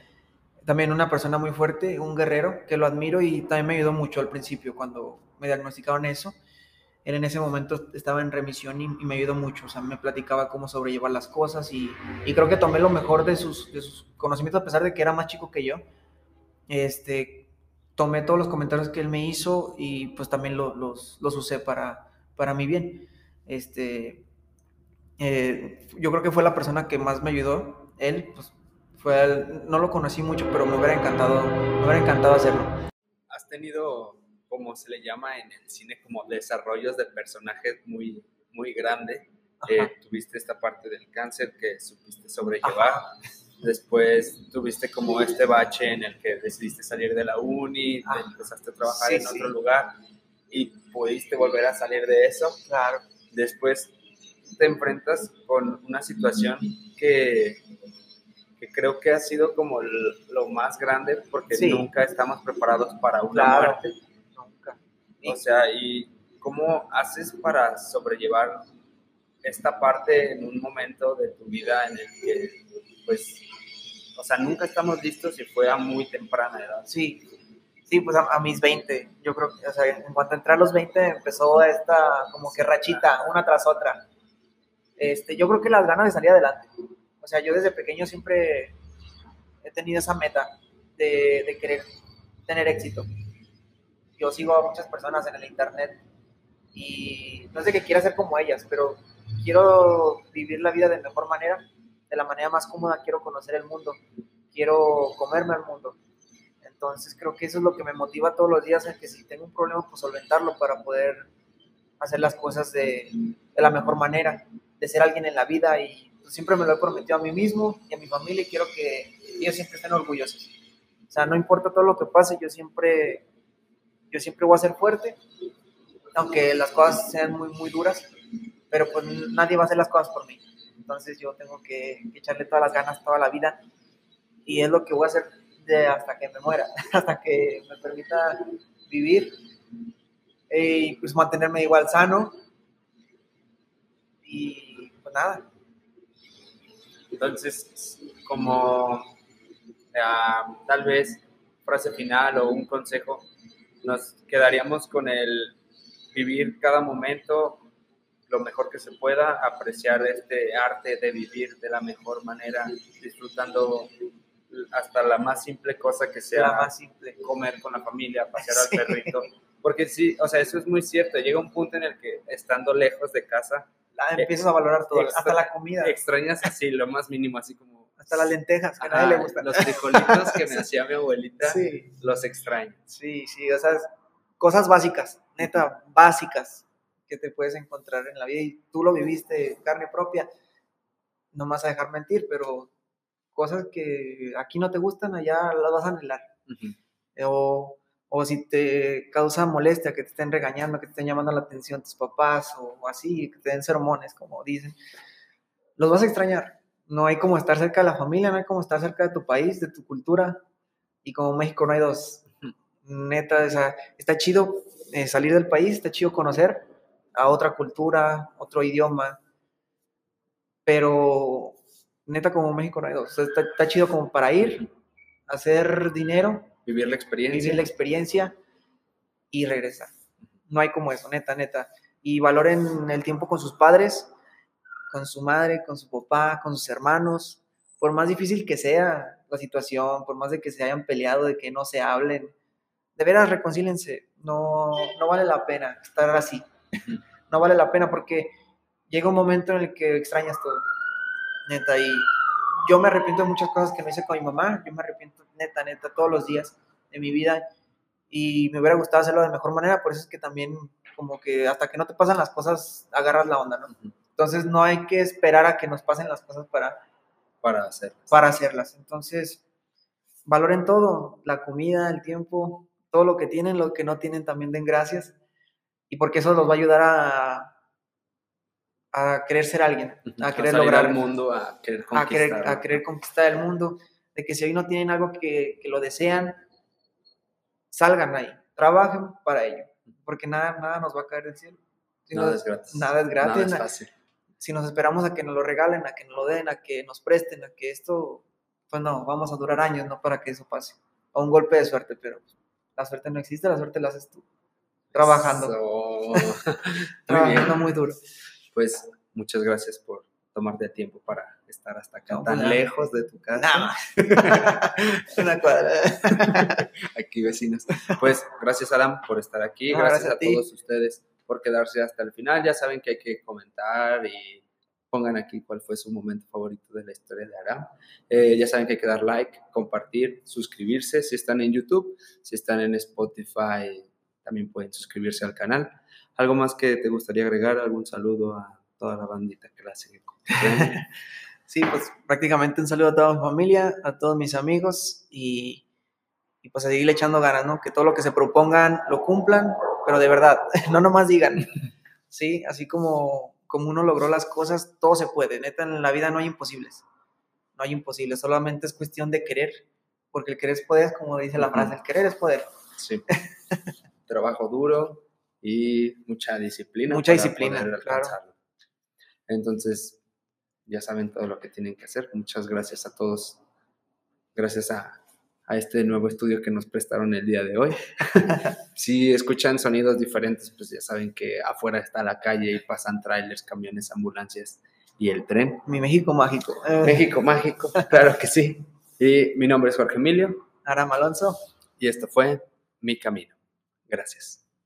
[0.65, 4.21] También una persona muy fuerte, un guerrero, que lo admiro y también me ayudó mucho
[4.21, 6.33] al principio cuando me diagnosticaron eso.
[7.05, 9.99] Él en ese momento estaba en remisión y, y me ayudó mucho, o sea, me
[9.99, 11.91] platicaba cómo sobrellevar las cosas y,
[12.25, 15.03] y creo que tomé lo mejor de sus, de sus conocimientos a pesar de que
[15.03, 15.77] era más chico que yo.
[16.67, 17.44] Este,
[17.95, 21.59] tomé todos los comentarios que él me hizo y pues también lo- los, los usé
[21.61, 23.09] para, para mi bien.
[23.47, 24.25] Este,
[25.19, 27.93] eh, yo creo que fue la persona que más me ayudó.
[27.99, 28.53] Él, pues,
[28.97, 32.63] fue el- no lo conocí mucho, pero me hubiera encantado, me hubiera encantado hacerlo.
[33.29, 34.17] has tenido,
[34.49, 39.29] como se le llama en el cine, como desarrollos de personajes muy, muy grande.
[39.69, 39.91] Eh, Ajá.
[40.03, 42.95] tuviste esta parte del cáncer que supiste sobrellevar.
[43.65, 48.23] Después tuviste como este bache en el que decidiste salir de la uni, te Ah,
[48.31, 49.29] empezaste a trabajar sí, en sí.
[49.39, 49.87] otro lugar
[50.51, 52.49] y pudiste volver a salir de eso.
[52.69, 52.99] Claro.
[53.33, 53.91] Después
[54.59, 56.59] te enfrentas con una situación
[56.97, 57.57] que,
[58.59, 61.71] que creo que ha sido como lo más grande porque Sí.
[61.71, 63.73] nunca estamos preparados para una Claro.
[63.83, 63.89] muerte.
[64.37, 64.79] Nunca.
[65.27, 66.09] O sea, ¿y
[66.39, 68.61] cómo haces para sobrellevar
[69.43, 72.51] esta parte en un momento de tu vida en el que,
[73.07, 73.35] pues,
[74.17, 76.83] o sea, nunca estamos listos y fue a muy temprana edad?
[76.85, 77.21] Sí,
[77.85, 80.57] sí, pues a, a mis 20, yo creo que, o sea, en cuanto entré a
[80.57, 84.09] los 20 empezó esta como que rachita, una tras otra.
[84.97, 86.69] Este, yo creo que las ganas de salir adelante.
[87.21, 88.75] O sea, yo desde pequeño siempre
[89.65, 90.47] he tenido esa meta
[90.97, 91.83] de, querer
[92.47, 93.05] tener éxito.
[94.19, 96.01] Yo sigo a muchas personas en el internet
[96.75, 98.97] y no de que quiera ser como ellas, pero
[99.43, 101.59] quiero vivir la vida de mejor manera,
[102.11, 103.93] de la manera más cómoda, quiero conocer el mundo,
[104.53, 105.97] quiero comerme al mundo.
[106.63, 109.25] Entonces creo que eso es lo que me motiva todos los días, en que si
[109.25, 111.17] tengo un problema, pues solventarlo para poder
[112.01, 113.11] hacer las cosas de,
[113.55, 114.47] de la mejor manera,
[114.79, 117.33] de ser alguien en la vida y pues, siempre me lo he prometido a mí
[117.33, 120.49] mismo y a mi familia y quiero que ellos siempre estén orgullosos.
[121.07, 123.27] O sea, no importa todo lo que pase, yo siempre,
[124.11, 125.17] yo siempre voy a ser fuerte,
[126.15, 128.05] aunque las cosas sean muy, muy duras,
[128.69, 130.41] pero pues nadie va a hacer las cosas por mí.
[130.77, 133.61] Entonces yo tengo que, echarle todas las ganas toda la vida
[134.45, 135.25] y es lo que voy a hacer
[135.65, 138.39] de hasta que me muera, hasta que me permita
[138.91, 139.33] vivir
[140.51, 142.33] y pues mantenerme igual sano
[144.25, 145.51] y pues nada.
[147.11, 147.99] Entonces,
[148.29, 149.03] como
[150.01, 151.19] ah, tal vez
[151.65, 153.25] frase final o un consejo,
[153.85, 155.57] nos quedaríamos con el
[156.15, 157.59] vivir cada momento
[158.29, 162.65] lo mejor que se pueda, apreciar este arte de vivir de la mejor manera,
[163.03, 163.89] disfrutando
[164.73, 167.17] hasta la más simple cosa que sea La más simple.
[167.23, 168.79] comer con la familia, pasear Sí.
[168.79, 169.23] al perrito.
[169.61, 171.19] Porque sí, o sea, eso es muy cierto.
[171.19, 173.67] Llega un punto en el que estando lejos de casa,
[173.97, 177.55] La- empiezas a valorar todo, Extra- hasta la comida, extrañas así lo más mínimo, así
[177.57, 177.89] como...
[177.97, 179.45] hasta las lentejas, que a nadie le gustan.
[179.45, 182.75] Los frijolitos que me hacía mi abuelita, Sí, los extraño.
[182.85, 183.71] sí, sí, o sea,
[184.37, 186.67] cosas básicas, neta, básicas
[187.09, 190.29] que te puedes encontrar en la vida y tú lo viviste carne propia,
[191.33, 192.71] no me vas a dejar mentir, pero
[193.33, 196.21] cosas que aquí no te gustan, allá las vas a anhelar.
[197.25, 197.77] o,
[198.09, 201.83] o si te causa molestia que te estén regañando, que te estén llamando la atención
[201.83, 204.75] tus papás o así, que te den sermones, como dicen,
[205.77, 206.61] los vas a extrañar.
[206.87, 209.25] No hay como estar cerca de la familia, no hay como estar cerca de tu
[209.25, 210.39] país, de tu cultura.
[211.03, 212.25] Y como México no hay dos.
[212.85, 216.74] Neta, o sea, está chido eh, salir del país, está chido conocer
[217.15, 219.19] a otra cultura, otro idioma.
[220.65, 221.53] Pero
[222.07, 223.11] neta, como México no hay dos.
[223.13, 224.71] O sea, está, está chido como para ir,
[225.27, 227.41] hacer dinero Vivir la experiencia.
[227.41, 228.37] vivir la experiencia
[229.31, 229.89] y regresar.
[230.49, 231.69] No hay como eso, neta, neta.
[232.03, 234.11] Y valoren el tiempo con sus padres,
[234.93, 237.43] con su madre, con su papá, con sus hermanos.
[237.79, 241.37] Por más difícil que sea la situación, por más de que se hayan peleado, de
[241.37, 242.31] que no se hablen,
[242.97, 244.11] de veras reconcílense.
[244.19, 246.43] No, no vale la pena estar así.
[247.31, 248.31] No vale la pena porque
[248.89, 250.57] llega un momento en el que extrañas todo.
[251.49, 251.87] Neta, y
[252.69, 254.63] yo me arrepiento de muchas cosas que no hice con mi mamá.
[254.65, 256.57] Yo me arrepiento, neta, neta, todos los días
[256.93, 257.49] de mi vida.
[258.09, 259.83] Y me hubiera gustado hacerlo de mejor manera.
[259.83, 260.57] Por eso es que también,
[260.95, 263.67] como que hasta que no te pasan las cosas, agarras la onda, ¿no?
[264.11, 266.79] Entonces no hay que esperar a que nos pasen las cosas para,
[267.41, 267.95] Para hacer.
[268.09, 268.77] para hacerlas.
[268.79, 269.45] Entonces,
[270.25, 274.53] valoren todo, la comida, el tiempo, todo lo que tienen, lo que no tienen también
[274.53, 275.15] den gracias.
[275.89, 277.57] Y porque eso los va a ayudar a,
[278.93, 279.91] a querer ser alguien,
[280.23, 282.49] a querer salir lograr al mundo, a querer a querer, conquistar.
[282.57, 283.79] a querer conquistar el mundo,
[284.15, 286.35] de que si hoy no tienen algo que, que lo desean,
[287.71, 289.65] salgan ahí, trabajen para ello,
[290.05, 291.59] porque nada, nada nos va a caer del cielo.
[292.05, 292.75] Si Nada no- es gratis.
[292.77, 293.89] nada es gratis, Nada es fácil.
[294.39, 296.85] si nos esperamos a que nos lo regalen, a que nos lo den, a que
[296.85, 298.23] nos presten, a que esto,
[298.69, 300.01] pues no, vamos a durar años, ¿no?
[300.03, 300.75] Para que eso pase.
[301.13, 302.21] O un golpe de suerte, pero
[302.77, 304.23] la suerte no existe, la suerte la haces tú.
[304.95, 306.55] Trabajando, So, muy
[307.05, 307.93] trabajando muy duro.
[308.55, 313.03] Pues muchas gracias por tomarte el tiempo para estar hasta acá No, tan lejos de
[313.03, 313.41] tu casa.
[313.41, 313.93] Nada más.
[315.19, 315.73] Una cuadra.
[316.97, 317.67] aquí vecinos.
[317.99, 322.05] Pues gracias Aram por estar aquí, No, gracias, gracias a todos ustedes por quedarse hasta
[322.05, 322.45] el final.
[322.45, 324.45] Ya saben que hay que comentar y
[324.91, 327.67] pongan aquí cuál fue su momento favorito de la historia de Aram.
[328.09, 332.37] Eh, ya saben que hay que dar like, compartir, suscribirse si están en YouTube, si
[332.37, 333.83] están en Spotify
[334.25, 335.71] también pueden suscribirse al canal.
[336.17, 337.59] ¿Algo más que te gustaría agregar?
[337.59, 340.03] ¿Algún saludo a toda la bandita que la sigue?
[341.47, 345.67] Sí, pues prácticamente un saludo a toda mi familia, a todos mis amigos y,
[346.43, 347.61] y pues a seguirle echando ganas, ¿no?
[347.61, 349.55] Que todo lo que se propongan lo cumplan,
[349.87, 350.39] pero de verdad,
[350.73, 351.47] no nomás digan.
[352.09, 355.41] Sí, así como, como uno logró las cosas, todo se puede.
[355.41, 356.85] Neta, en la vida no hay imposibles.
[357.59, 359.51] No hay imposibles, solamente es cuestión de querer,
[360.13, 362.45] porque el querer es poder, como dice la frase, el querer es poder.
[362.77, 363.03] Sí.
[364.07, 365.07] Trabajo duro
[365.41, 366.95] y mucha disciplina.
[366.95, 368.07] Mucha disciplina, claro.
[369.29, 370.01] Entonces,
[370.67, 372.09] ya saben todo lo que tienen que hacer.
[372.15, 373.39] Muchas gracias a todos.
[374.35, 375.05] Gracias a,
[375.47, 377.75] a este nuevo estudio que nos prestaron el día de hoy.
[378.75, 383.43] si escuchan sonidos diferentes, pues ya saben que afuera está la calle y pasan trailers,
[383.43, 384.61] camiones, ambulancias
[384.99, 385.61] y el tren.
[385.67, 386.55] Mi México mágico.
[386.67, 388.65] Eh, México mágico, claro que sí.
[388.99, 391.37] Y mi nombre es Jorge Emilio Aram Alonso.
[391.79, 392.43] y esto fue
[392.81, 393.34] Mi Camino.
[393.97, 394.44] Gracias.